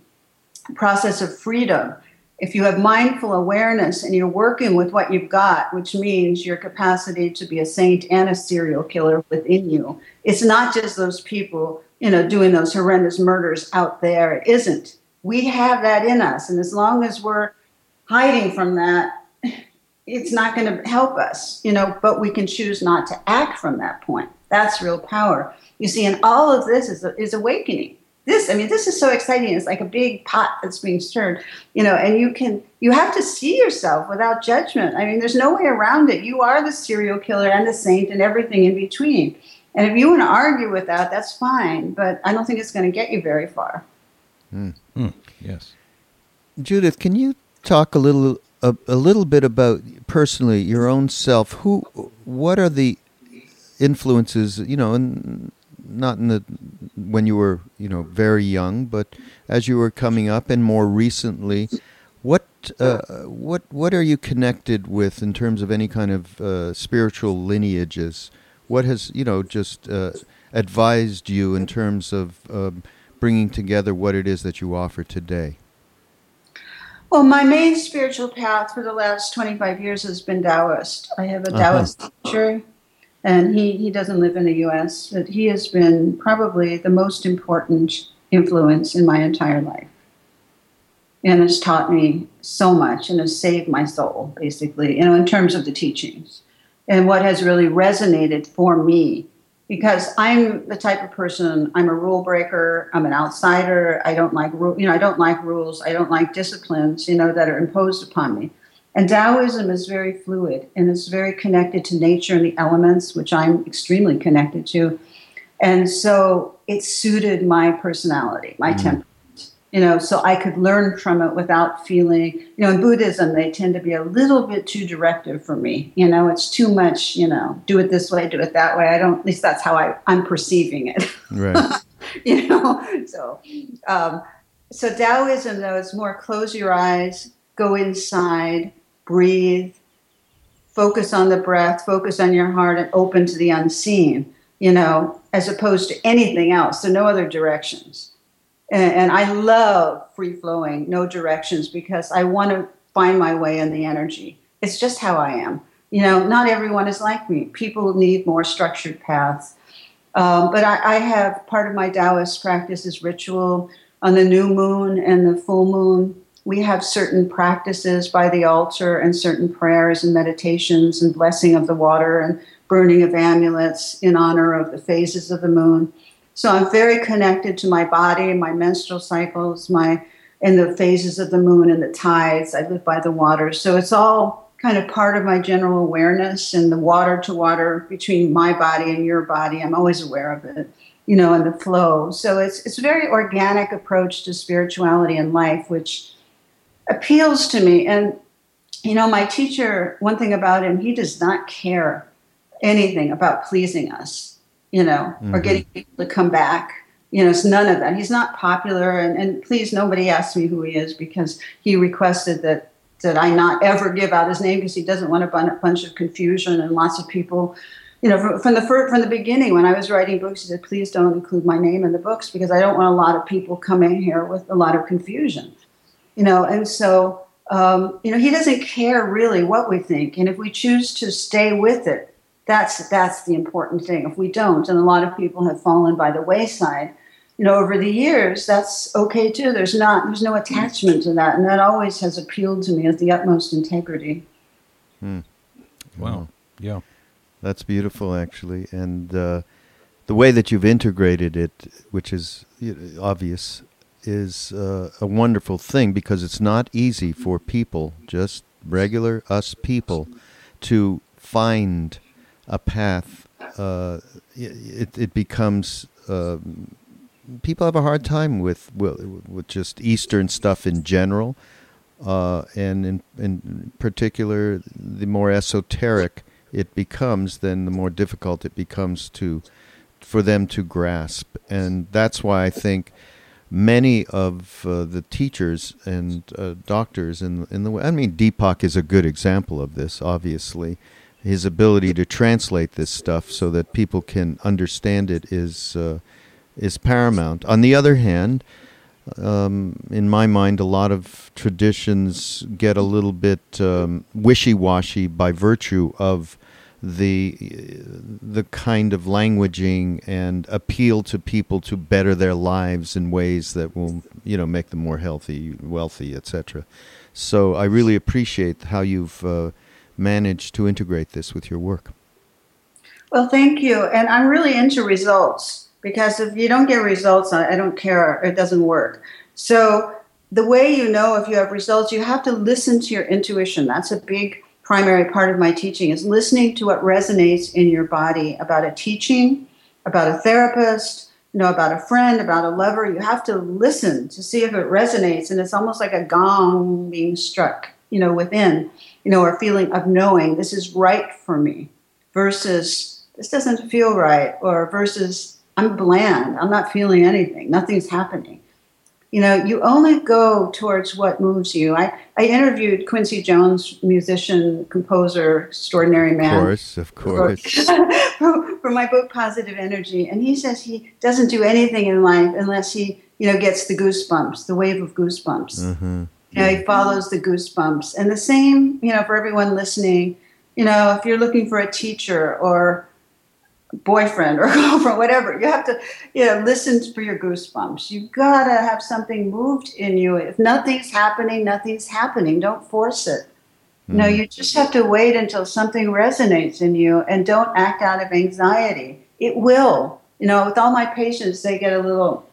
[0.74, 1.94] process of freedom.
[2.38, 6.56] If you have mindful awareness and you're working with what you've got, which means your
[6.56, 11.20] capacity to be a saint and a serial killer within you, it's not just those
[11.20, 14.38] people you know, doing those horrendous murders out there.
[14.38, 14.96] It isn't.
[15.22, 16.50] We have that in us.
[16.50, 17.50] And as long as we're
[18.06, 19.24] hiding from that,
[20.06, 23.58] it's not going to help us, you know, but we can choose not to act
[23.58, 24.30] from that point.
[24.48, 25.54] That's real power.
[25.78, 27.96] You see, and all of this is, is awakening.
[28.24, 29.54] This, I mean, this is so exciting.
[29.54, 31.42] It's like a big pot that's being stirred,
[31.74, 34.94] you know, and you can, you have to see yourself without judgment.
[34.96, 36.24] I mean, there's no way around it.
[36.24, 39.36] You are the serial killer and the saint and everything in between.
[39.74, 42.72] And if you want to argue with that, that's fine, but I don't think it's
[42.72, 43.84] going to get you very far.
[44.52, 44.74] Mm.
[44.96, 45.12] Mm.
[45.40, 45.74] Yes.
[46.60, 51.52] Judith, can you talk a little a, a, little bit about personally your own self?
[51.52, 51.80] Who
[52.24, 52.98] what are the
[53.78, 55.52] influences, you know, and
[55.88, 56.44] not in the
[56.96, 59.14] when you were, you know, very young, but
[59.48, 61.68] as you were coming up and more recently,
[62.22, 62.46] what
[62.78, 67.42] uh, what what are you connected with in terms of any kind of uh, spiritual
[67.44, 68.30] lineages?
[68.70, 70.12] What has you know just uh,
[70.52, 72.70] advised you in terms of uh,
[73.18, 75.56] bringing together what it is that you offer today?
[77.10, 81.12] Well, my main spiritual path for the last 25 years has been Taoist.
[81.18, 81.58] I have a uh-huh.
[81.58, 82.10] Taoist uh-huh.
[82.24, 82.62] teacher,
[83.24, 87.26] and he, he doesn't live in the US, but he has been probably the most
[87.26, 89.88] important influence in my entire life
[91.24, 95.26] and has taught me so much and has saved my soul, basically, you know, in
[95.26, 96.42] terms of the teachings.
[96.90, 99.26] And what has really resonated for me
[99.68, 102.90] because I'm the type of person I'm a rule breaker.
[102.92, 104.02] I'm an outsider.
[104.04, 105.80] I don't like you know I don't like rules.
[105.80, 108.50] I don't like disciplines you know that are imposed upon me.
[108.96, 113.32] And Taoism is very fluid and it's very connected to nature and the elements, which
[113.32, 114.98] I'm extremely connected to.
[115.60, 118.82] And so it suited my personality, my mm.
[118.82, 119.09] temperament
[119.72, 123.52] you know, so I could learn from it without feeling, you know, in Buddhism, they
[123.52, 125.92] tend to be a little bit too directive for me.
[125.94, 128.88] You know, it's too much, you know, do it this way, do it that way.
[128.88, 131.16] I don't, at least that's how I, I'm perceiving it.
[131.30, 131.80] Right.
[132.24, 133.40] you know, so,
[133.86, 134.22] um,
[134.72, 138.72] so Taoism, though, is more close your eyes, go inside,
[139.04, 139.74] breathe,
[140.66, 145.20] focus on the breath, focus on your heart, and open to the unseen, you know,
[145.32, 146.82] as opposed to anything else.
[146.82, 148.09] So, no other directions
[148.70, 153.58] and, and I love free flowing, no directions, because I want to find my way
[153.58, 154.38] in the energy.
[154.62, 155.60] It's just how I am.
[155.90, 157.46] You know, not everyone is like me.
[157.46, 159.54] People need more structured paths.
[160.14, 163.70] Um, but I, I, have part of my Taoist practice is ritual.
[164.02, 168.98] On the new moon and the full moon, we have certain practices by the altar
[168.98, 174.16] and certain prayers and meditations and blessing of the water and burning of amulets in
[174.16, 175.92] honor of the phases of the moon.
[176.34, 180.04] So I'm very connected to my body, my menstrual cycles, my
[180.42, 182.54] and the phases of the moon and the tides.
[182.54, 183.52] I live by the water.
[183.52, 187.86] So it's all kind of part of my general awareness and the water to water
[187.88, 189.62] between my body and your body.
[189.62, 190.70] I'm always aware of it,
[191.06, 192.10] you know, and the flow.
[192.10, 196.14] So it's it's a very organic approach to spirituality and life, which
[196.88, 197.86] appeals to me.
[197.86, 198.18] And
[198.82, 202.08] you know, my teacher, one thing about him, he does not care
[202.62, 204.38] anything about pleasing us
[204.70, 205.34] you know, mm-hmm.
[205.34, 206.72] or getting people to come back.
[207.10, 207.96] You know, it's none of that.
[207.96, 212.42] He's not popular, and, and please, nobody ask me who he is because he requested
[212.42, 212.70] that
[213.02, 215.94] that I not ever give out his name because he doesn't want a bunch of
[215.94, 217.56] confusion and lots of people.
[218.02, 220.48] You know, from, from the first, from the beginning when I was writing books, he
[220.48, 223.16] said, "Please don't include my name in the books because I don't want a lot
[223.16, 225.52] of people coming here with a lot of confusion."
[226.16, 230.28] You know, and so um, you know he doesn't care really what we think, and
[230.28, 232.09] if we choose to stay with it,
[232.50, 234.10] that's that's the important thing.
[234.10, 236.94] If we don't, and a lot of people have fallen by the wayside,
[237.38, 239.52] you know, over the years, that's okay too.
[239.52, 242.96] There's not there's no attachment to that, and that always has appealed to me as
[242.98, 244.26] the utmost integrity.
[245.00, 245.20] Hmm.
[245.96, 246.28] Wow.
[246.58, 246.80] Yeah.
[247.42, 249.42] That's beautiful, actually, and uh,
[250.06, 251.52] the way that you've integrated it,
[251.90, 252.44] which is
[253.00, 253.62] obvious,
[254.02, 260.06] is uh, a wonderful thing because it's not easy for people, just regular us people,
[260.60, 261.98] to find
[262.50, 263.26] a path,
[263.56, 264.00] uh,
[264.36, 266.36] it, it becomes uh,
[267.42, 271.36] people have a hard time with with just Eastern stuff in general,
[272.04, 278.56] uh, and in in particular, the more esoteric it becomes, then the more difficult it
[278.56, 279.42] becomes to
[280.00, 282.92] for them to grasp, and that's why I think
[283.48, 288.76] many of uh, the teachers and uh, doctors in in the I mean Deepak is
[288.76, 290.78] a good example of this, obviously
[291.22, 295.98] his ability to translate this stuff so that people can understand it is uh,
[296.56, 297.44] is paramount.
[297.44, 298.44] On the other hand,
[299.16, 305.32] um, in my mind, a lot of traditions get a little bit um, wishy-washy by
[305.32, 306.38] virtue of
[306.82, 307.36] the
[308.22, 313.76] the kind of languaging and appeal to people to better their lives in ways that
[313.76, 316.64] will you know make them more healthy, wealthy, etc.
[317.12, 319.50] So I really appreciate how you've uh,
[320.00, 321.92] manage to integrate this with your work?
[323.12, 323.84] Well, thank you.
[323.84, 328.20] And I'm really into results because if you don't get results, I don't care.
[328.22, 329.02] It doesn't work.
[329.34, 329.96] So,
[330.32, 333.66] the way you know if you have results, you have to listen to your intuition.
[333.66, 337.82] That's a big primary part of my teaching is listening to what resonates in your
[337.82, 339.48] body about a teaching,
[339.86, 342.86] about a therapist, you know, about a friend, about a lover.
[342.86, 345.28] You have to listen to see if it resonates.
[345.28, 348.70] And it's almost like a gong being struck, you know, within
[349.04, 351.68] you know, or feeling of knowing this is right for me
[352.12, 358.40] versus this doesn't feel right or versus I'm bland, I'm not feeling anything, nothing's happening.
[359.10, 361.74] You know, you only go towards what moves you.
[361.74, 366.36] I, I interviewed Quincy Jones, musician, composer, extraordinary man.
[366.36, 367.68] Of course, of course.
[368.20, 370.06] For, for my book, Positive Energy.
[370.06, 373.74] And he says he doesn't do anything in life unless he, you know, gets the
[373.74, 375.58] goosebumps, the wave of goosebumps.
[375.58, 376.04] Mm-hmm.
[376.32, 377.96] You know, he follows the goosebumps.
[377.96, 380.16] And the same, you know, for everyone listening,
[380.56, 382.88] you know, if you're looking for a teacher or
[383.72, 385.80] boyfriend or girlfriend, whatever, you have to,
[386.14, 387.90] you know, listen for your goosebumps.
[387.90, 390.16] You've gotta have something moved in you.
[390.16, 392.40] If nothing's happening, nothing's happening.
[392.40, 393.26] Don't force it.
[393.88, 394.14] You know, hmm.
[394.14, 398.12] you just have to wait until something resonates in you and don't act out of
[398.12, 399.04] anxiety.
[399.18, 400.00] It will.
[400.20, 402.29] You know, with all my patients, they get a little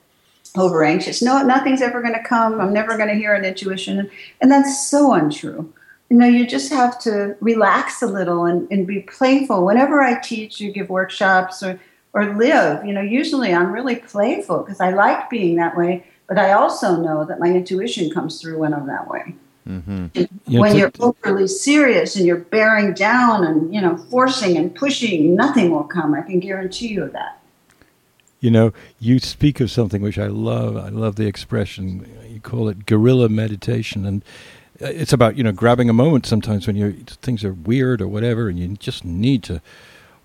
[0.55, 1.21] over anxious.
[1.21, 2.61] No, nothing's ever going to come.
[2.61, 4.09] I'm never going to hear an intuition.
[4.41, 5.73] And that's so untrue.
[6.09, 9.65] You know, you just have to relax a little and, and be playful.
[9.65, 11.79] Whenever I teach or give workshops or,
[12.13, 16.05] or live, you know, usually I'm really playful because I like being that way.
[16.27, 19.35] But I also know that my intuition comes through when I'm that way.
[19.67, 20.57] Mm-hmm.
[20.57, 25.71] When you're overly serious and you're bearing down and you know forcing and pushing, nothing
[25.71, 26.13] will come.
[26.13, 27.36] I can guarantee you that.
[28.39, 30.77] You know, you speak of something which I love.
[30.77, 32.07] I love the expression.
[32.29, 34.23] You call it guerrilla meditation, and
[34.79, 38.49] it's about you know grabbing a moment sometimes when you things are weird or whatever,
[38.49, 39.61] and you just need to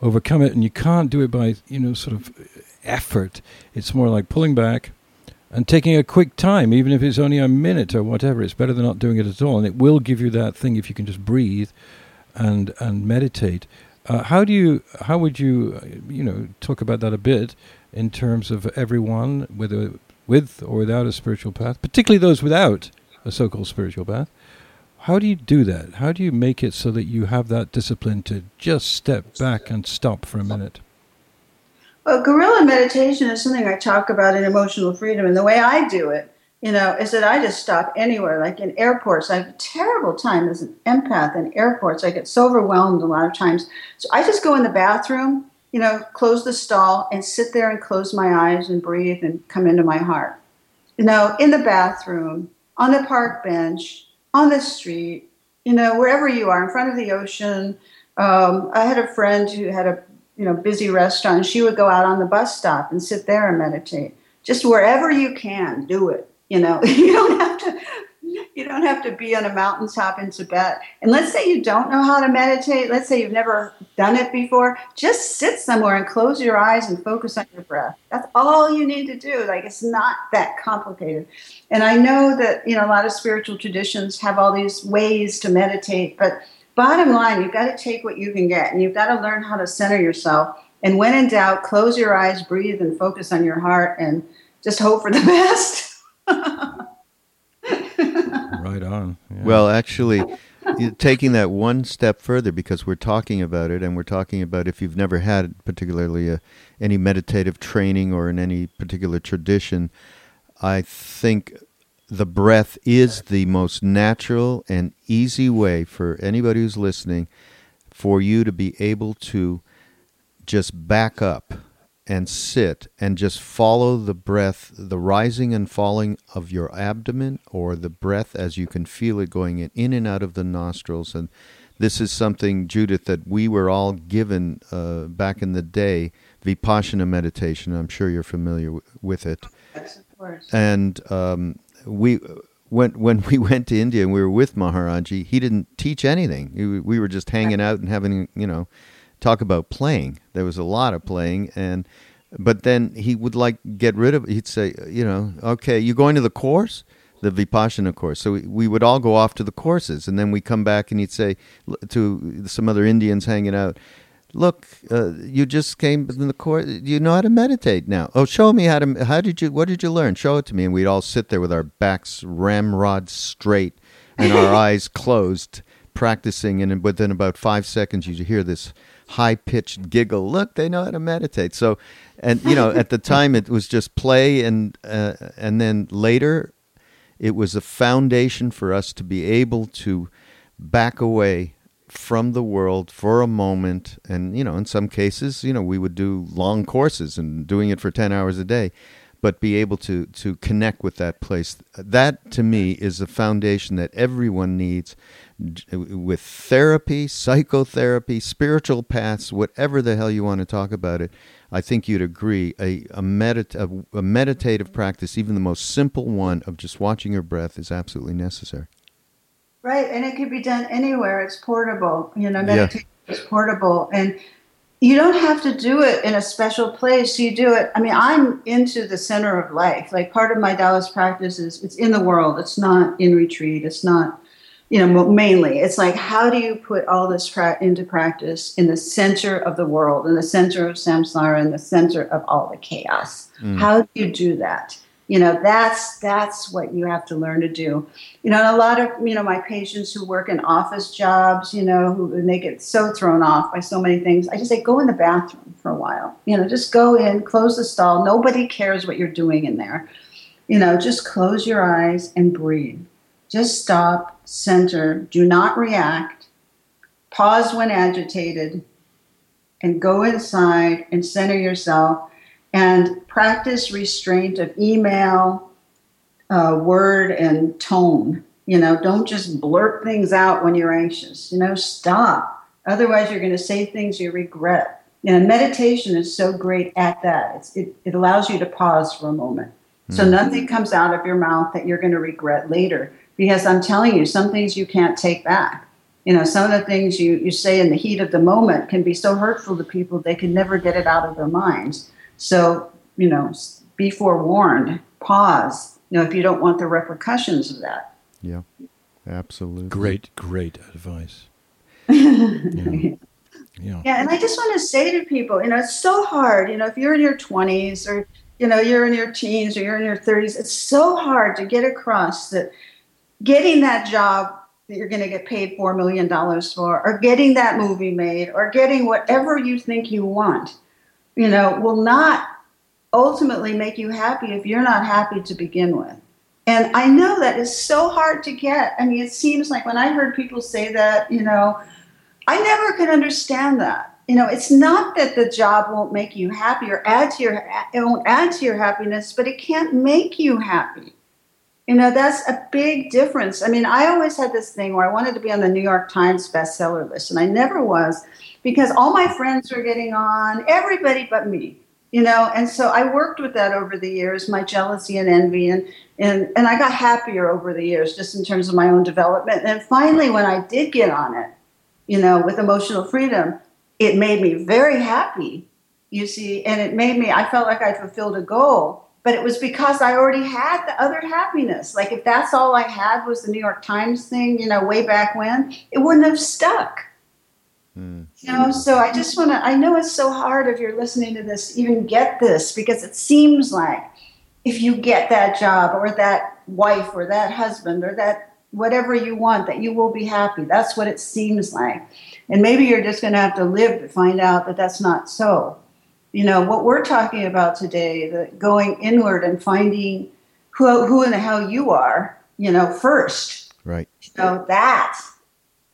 [0.02, 2.30] overcome it, and you can't do it by you know sort of
[2.84, 3.40] effort.
[3.74, 4.90] It's more like pulling back,
[5.50, 8.72] and taking a quick time, even if it's only a minute or whatever, it's better
[8.72, 9.58] than not doing it at all.
[9.58, 11.70] And it will give you that thing if you can just breathe
[12.34, 13.66] and and meditate.
[14.06, 14.82] Uh, how do you?
[15.02, 15.80] How would you?
[15.80, 17.54] Uh, you know, talk about that a bit
[17.93, 19.93] in terms of everyone, whether
[20.26, 22.90] with or without a spiritual path, particularly those without
[23.24, 24.30] a so-called spiritual path.
[25.01, 25.95] How do you do that?
[25.95, 29.68] How do you make it so that you have that discipline to just step back
[29.68, 30.80] and stop for a minute?
[32.05, 35.88] Well, guerrilla meditation is something I talk about in emotional freedom, and the way I
[35.88, 38.40] do it, you know, is that I just stop anywhere.
[38.40, 42.05] Like in airports, I have a terrible time as an empath in airports.
[42.05, 43.66] I get so overwhelmed a lot of times.
[43.99, 47.70] So I just go in the bathroom, you know, close the stall and sit there
[47.70, 50.38] and close my eyes and breathe and come into my heart.
[50.98, 55.30] You know, in the bathroom, on the park bench, on the street,
[55.64, 57.78] you know, wherever you are, in front of the ocean.
[58.18, 60.02] Um, I had a friend who had a
[60.36, 63.48] you know busy restaurant she would go out on the bus stop and sit there
[63.48, 67.80] and meditate just wherever you can do it you know you don't have to
[68.55, 70.80] you don't have to be on a mountaintop in tibet.
[71.00, 72.90] And let's say you don't know how to meditate.
[72.90, 74.78] Let's say you've never done it before.
[74.94, 77.96] Just sit somewhere and close your eyes and focus on your breath.
[78.11, 79.44] That's all you need to do.
[79.46, 81.26] Like it's not that complicated.
[81.70, 85.40] And i know that you know a lot of spiritual traditions have all these ways
[85.40, 86.42] to meditate but
[86.74, 89.42] Bottom line, you've got to take what you can get and you've got to learn
[89.42, 90.57] how to center yourself.
[90.82, 94.26] And when in doubt, close your eyes, breathe, and focus on your heart and
[94.64, 96.03] just hope for the best.
[98.72, 99.16] right on.
[99.30, 99.42] Yeah.
[99.42, 100.24] Well, actually,
[100.98, 104.80] taking that one step further because we're talking about it and we're talking about if
[104.80, 106.40] you've never had particularly a,
[106.80, 109.90] any meditative training or in any particular tradition,
[110.60, 111.56] I think
[112.08, 117.28] the breath is the most natural and easy way for anybody who's listening
[117.90, 119.62] for you to be able to
[120.44, 121.54] just back up
[122.07, 127.76] and sit and just follow the breath, the rising and falling of your abdomen or
[127.76, 131.14] the breath as you can feel it going in, and out of the nostrils.
[131.14, 131.28] And
[131.78, 136.12] this is something, Judith, that we were all given uh, back in the day
[136.44, 137.74] Vipassana meditation.
[137.74, 139.46] I'm sure you're familiar w- with it.
[139.74, 140.48] Yes, of course.
[140.53, 142.18] And um, we
[142.68, 146.82] when when we went to India and we were with Maharaji, he didn't teach anything.
[146.84, 148.66] We were just hanging out and having you know
[149.22, 150.18] talk about playing.
[150.32, 151.88] There was a lot of playing and.
[152.38, 154.24] But then he would like get rid of.
[154.24, 156.82] He'd say, you know, okay, you're going to the course,
[157.20, 158.20] the vipassana course.
[158.20, 160.90] So we, we would all go off to the courses, and then we come back,
[160.90, 161.36] and he'd say
[161.90, 163.76] to some other Indians hanging out,
[164.34, 166.66] look, uh, you just came in the course.
[166.66, 168.10] You know how to meditate now.
[168.14, 169.04] Oh, show me how to.
[169.04, 169.52] How did you?
[169.52, 170.14] What did you learn?
[170.14, 170.64] Show it to me.
[170.64, 173.78] And we'd all sit there with our backs ramrod straight
[174.18, 175.62] and our eyes closed,
[175.94, 176.62] practicing.
[176.62, 178.72] And within about five seconds, you hear this
[179.12, 180.30] high pitched giggle.
[180.30, 181.54] Look, they know how to meditate.
[181.54, 181.78] So,
[182.18, 186.52] and you know, at the time, it was just play, and uh, and then later,
[187.18, 190.08] it was a foundation for us to be able to
[190.58, 191.54] back away
[191.88, 195.76] from the world for a moment and you know in some cases you know we
[195.76, 198.72] would do long courses and doing it for 10 hours a day
[199.20, 203.76] but be able to to connect with that place that to me is a foundation
[203.76, 204.96] that everyone needs
[205.72, 211.11] with therapy psychotherapy spiritual paths whatever the hell you want to talk about it
[211.51, 216.07] i think you'd agree a a, medit- a, a meditative practice even the most simple
[216.07, 218.68] one of just watching your breath is absolutely necessary
[219.62, 221.22] Right, and it can be done anywhere.
[221.22, 222.12] It's portable.
[222.16, 223.14] You know, meditation yeah.
[223.14, 224.18] is portable, and
[224.80, 227.16] you don't have to do it in a special place.
[227.16, 227.70] You do it.
[227.76, 229.93] I mean, I'm into the center of life.
[229.93, 232.40] Like part of my Taoist practice is it's in the world.
[232.40, 233.64] It's not in retreat.
[233.64, 234.20] It's not,
[234.72, 235.58] you know, mainly.
[235.58, 239.56] It's like how do you put all this pra- into practice in the center of
[239.56, 243.28] the world, in the center of samsara, in the center of all the chaos?
[243.42, 243.58] Mm.
[243.58, 244.78] How do you do that?
[245.08, 247.86] You know, that's that's what you have to learn to do.
[248.22, 251.52] You know, and a lot of you know my patients who work in office jobs,
[251.52, 254.26] you know, who and they get so thrown off by so many things.
[254.28, 256.18] I just say go in the bathroom for a while.
[256.24, 258.06] You know, just go in, close the stall.
[258.06, 259.86] Nobody cares what you're doing in there.
[260.48, 262.80] You know, just close your eyes and breathe.
[263.28, 266.26] Just stop, center, do not react,
[267.10, 268.64] pause when agitated,
[269.62, 272.10] and go inside and center yourself
[272.52, 275.50] and practice restraint of email,
[276.30, 278.24] uh, word, and tone.
[278.46, 281.32] You know, don't just blurt things out when you're anxious.
[281.32, 282.46] You know, stop.
[282.66, 284.84] Otherwise, you're going to say things you regret.
[285.04, 287.36] And meditation is so great at that.
[287.36, 289.52] It's, it, it allows you to pause for a moment.
[289.90, 290.12] So mm-hmm.
[290.12, 292.92] nothing comes out of your mouth that you're going to regret later.
[293.16, 295.68] Because I'm telling you, some things you can't take back.
[296.04, 298.68] You know, some of the things you, you say in the heat of the moment
[298.68, 301.90] can be so hurtful to people, they can never get it out of their minds.
[302.16, 303.32] So, you know,
[303.76, 307.94] be forewarned, pause, you know, if you don't want the repercussions of that.
[308.20, 308.42] Yeah,
[309.06, 309.68] absolutely.
[309.68, 311.26] Great, great advice.
[311.88, 312.94] yeah.
[313.60, 313.82] Yeah.
[313.84, 316.50] yeah, and I just want to say to people, you know, it's so hard.
[316.50, 318.08] You know, if you're in your 20s or
[318.38, 321.44] you know you're in your teens or you're in your 30s, it's so hard to
[321.44, 322.50] get across that
[323.22, 327.58] getting that job that you're going to get paid $4 million for, or getting that
[327.58, 330.56] movie made, or getting whatever you think you want,
[331.16, 332.28] you know, will not
[332.92, 335.96] ultimately make you happy if you're not happy to begin with.
[336.46, 338.74] And I know that is so hard to get.
[338.78, 341.60] I mean, it seems like when I heard people say that, you know,
[342.26, 343.98] I never could understand that.
[344.08, 347.48] You know, it's not that the job won't make you happy or add to your
[347.72, 350.92] it won't add to your happiness, but it can't make you happy.
[351.68, 353.40] You know, that's a big difference.
[353.40, 355.60] I mean, I always had this thing where I wanted to be on the New
[355.60, 358.04] York Times bestseller list, and I never was
[358.42, 361.58] because all my friends were getting on, everybody but me.
[361.92, 365.50] You know, and so I worked with that over the years, my jealousy and envy,
[365.50, 368.82] and and and I got happier over the years, just in terms of my own
[368.82, 369.42] development.
[369.44, 371.30] And finally, when I did get on it,
[371.86, 373.38] you know, with emotional freedom,
[373.78, 375.46] it made me very happy.
[375.90, 377.12] You see, and it made me.
[377.12, 380.80] I felt like I fulfilled a goal but it was because I already had the
[380.80, 381.74] other happiness.
[381.74, 384.86] Like if that's all I had was the New York Times thing, you know, way
[384.86, 386.80] back when, it wouldn't have stuck.
[387.76, 388.07] Mm.
[388.18, 389.44] You know, so I just want to.
[389.44, 392.94] I know it's so hard if you're listening to this, even get this because it
[392.94, 393.82] seems like
[394.44, 399.16] if you get that job or that wife or that husband or that whatever you
[399.16, 400.44] want, that you will be happy.
[400.44, 401.82] That's what it seems like,
[402.28, 405.09] and maybe you're just going to have to live to find out that that's not
[405.09, 405.61] so
[406.12, 410.10] you know what we're talking about today the going inward and finding
[410.50, 413.54] who who and how you are you know first.
[413.64, 413.88] Right.
[414.02, 415.00] You know that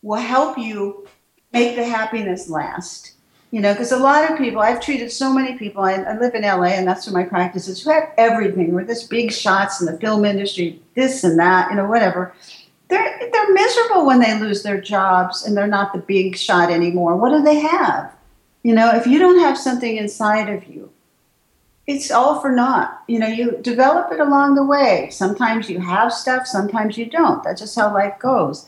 [0.03, 1.09] will help you
[1.53, 3.14] make the happiness last.
[3.51, 6.34] You know because a lot of people i've treated so many people I, I, live
[6.34, 9.80] in la and that's where my practice is who have everything with this big shots
[9.80, 12.34] in the film industry this and that you know whatever.
[12.89, 17.16] They're they're miserable when they lose their jobs and they're not the big shot anymore.
[17.16, 18.14] What do they have
[18.62, 20.90] you know, if you don't have something inside of you,
[21.86, 23.02] it's all for naught.
[23.09, 25.09] You know, you develop it along the way.
[25.11, 27.42] Sometimes you have stuff, sometimes you don't.
[27.42, 28.66] That's just how life goes.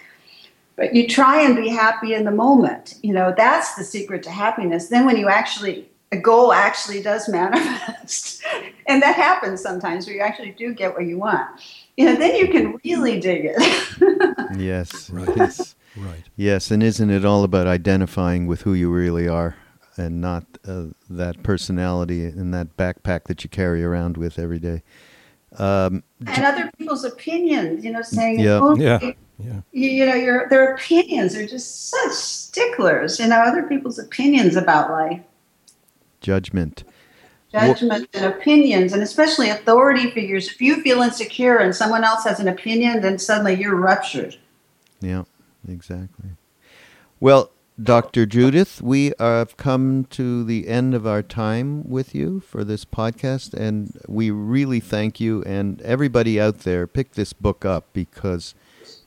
[0.76, 2.94] But you try and be happy in the moment.
[3.02, 4.88] You know, that's the secret to happiness.
[4.88, 8.42] Then when you actually a goal actually does manifest.
[8.86, 11.48] and that happens sometimes where you actually do get what you want.
[11.96, 14.56] You know, then you can really dig it.
[14.58, 15.10] yes.
[15.10, 15.36] Right.
[15.36, 15.74] Yes.
[15.96, 16.22] Right.
[16.36, 19.56] Yes, and isn't it all about identifying with who you really are?
[20.00, 24.82] And not uh, that personality and that backpack that you carry around with every day.
[25.58, 28.98] Um, and other people's opinions, you know, saying, yeah, oh, yeah,
[29.38, 29.60] yeah.
[29.72, 33.18] You, you, know, your their opinions are just such sticklers.
[33.18, 35.20] You know, other people's opinions about life.
[36.20, 36.84] Judgment.
[37.52, 40.48] Judgment and opinions, and especially authority figures.
[40.48, 44.36] If you feel insecure and someone else has an opinion, then suddenly you're ruptured.
[45.00, 45.24] Yeah,
[45.68, 46.30] exactly.
[47.18, 47.50] Well,
[47.82, 48.26] Dr.
[48.26, 53.54] Judith, we have come to the end of our time with you for this podcast,
[53.54, 55.42] and we really thank you.
[55.44, 58.54] And everybody out there, pick this book up because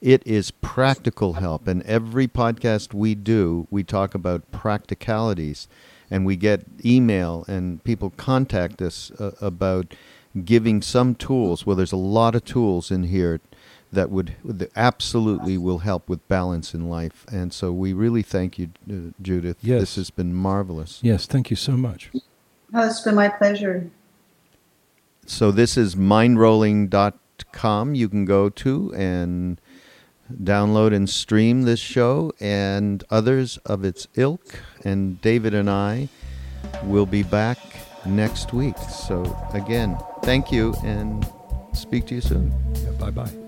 [0.01, 1.67] it is practical help.
[1.67, 5.67] And every podcast we do, we talk about practicalities,
[6.09, 9.93] and we get email, and people contact us uh, about
[10.45, 11.65] giving some tools.
[11.65, 13.39] Well, there's a lot of tools in here
[13.93, 17.25] that would that absolutely will help with balance in life.
[17.31, 19.57] And so we really thank you, uh, Judith.
[19.61, 19.81] Yes.
[19.81, 20.99] This has been marvelous.
[21.01, 22.09] Yes, thank you so much.
[22.73, 23.89] Oh, it's been my pleasure.
[25.25, 27.95] So this is mindrolling.com.
[27.95, 29.61] You can go to and
[30.31, 34.59] download and stream this show and others of its ilk.
[34.83, 36.09] And David and I
[36.83, 37.59] will be back
[38.05, 38.77] next week.
[38.77, 39.23] So
[39.53, 41.25] again, thank you and
[41.73, 42.53] speak to you soon.
[42.83, 43.42] Yeah, bye bye.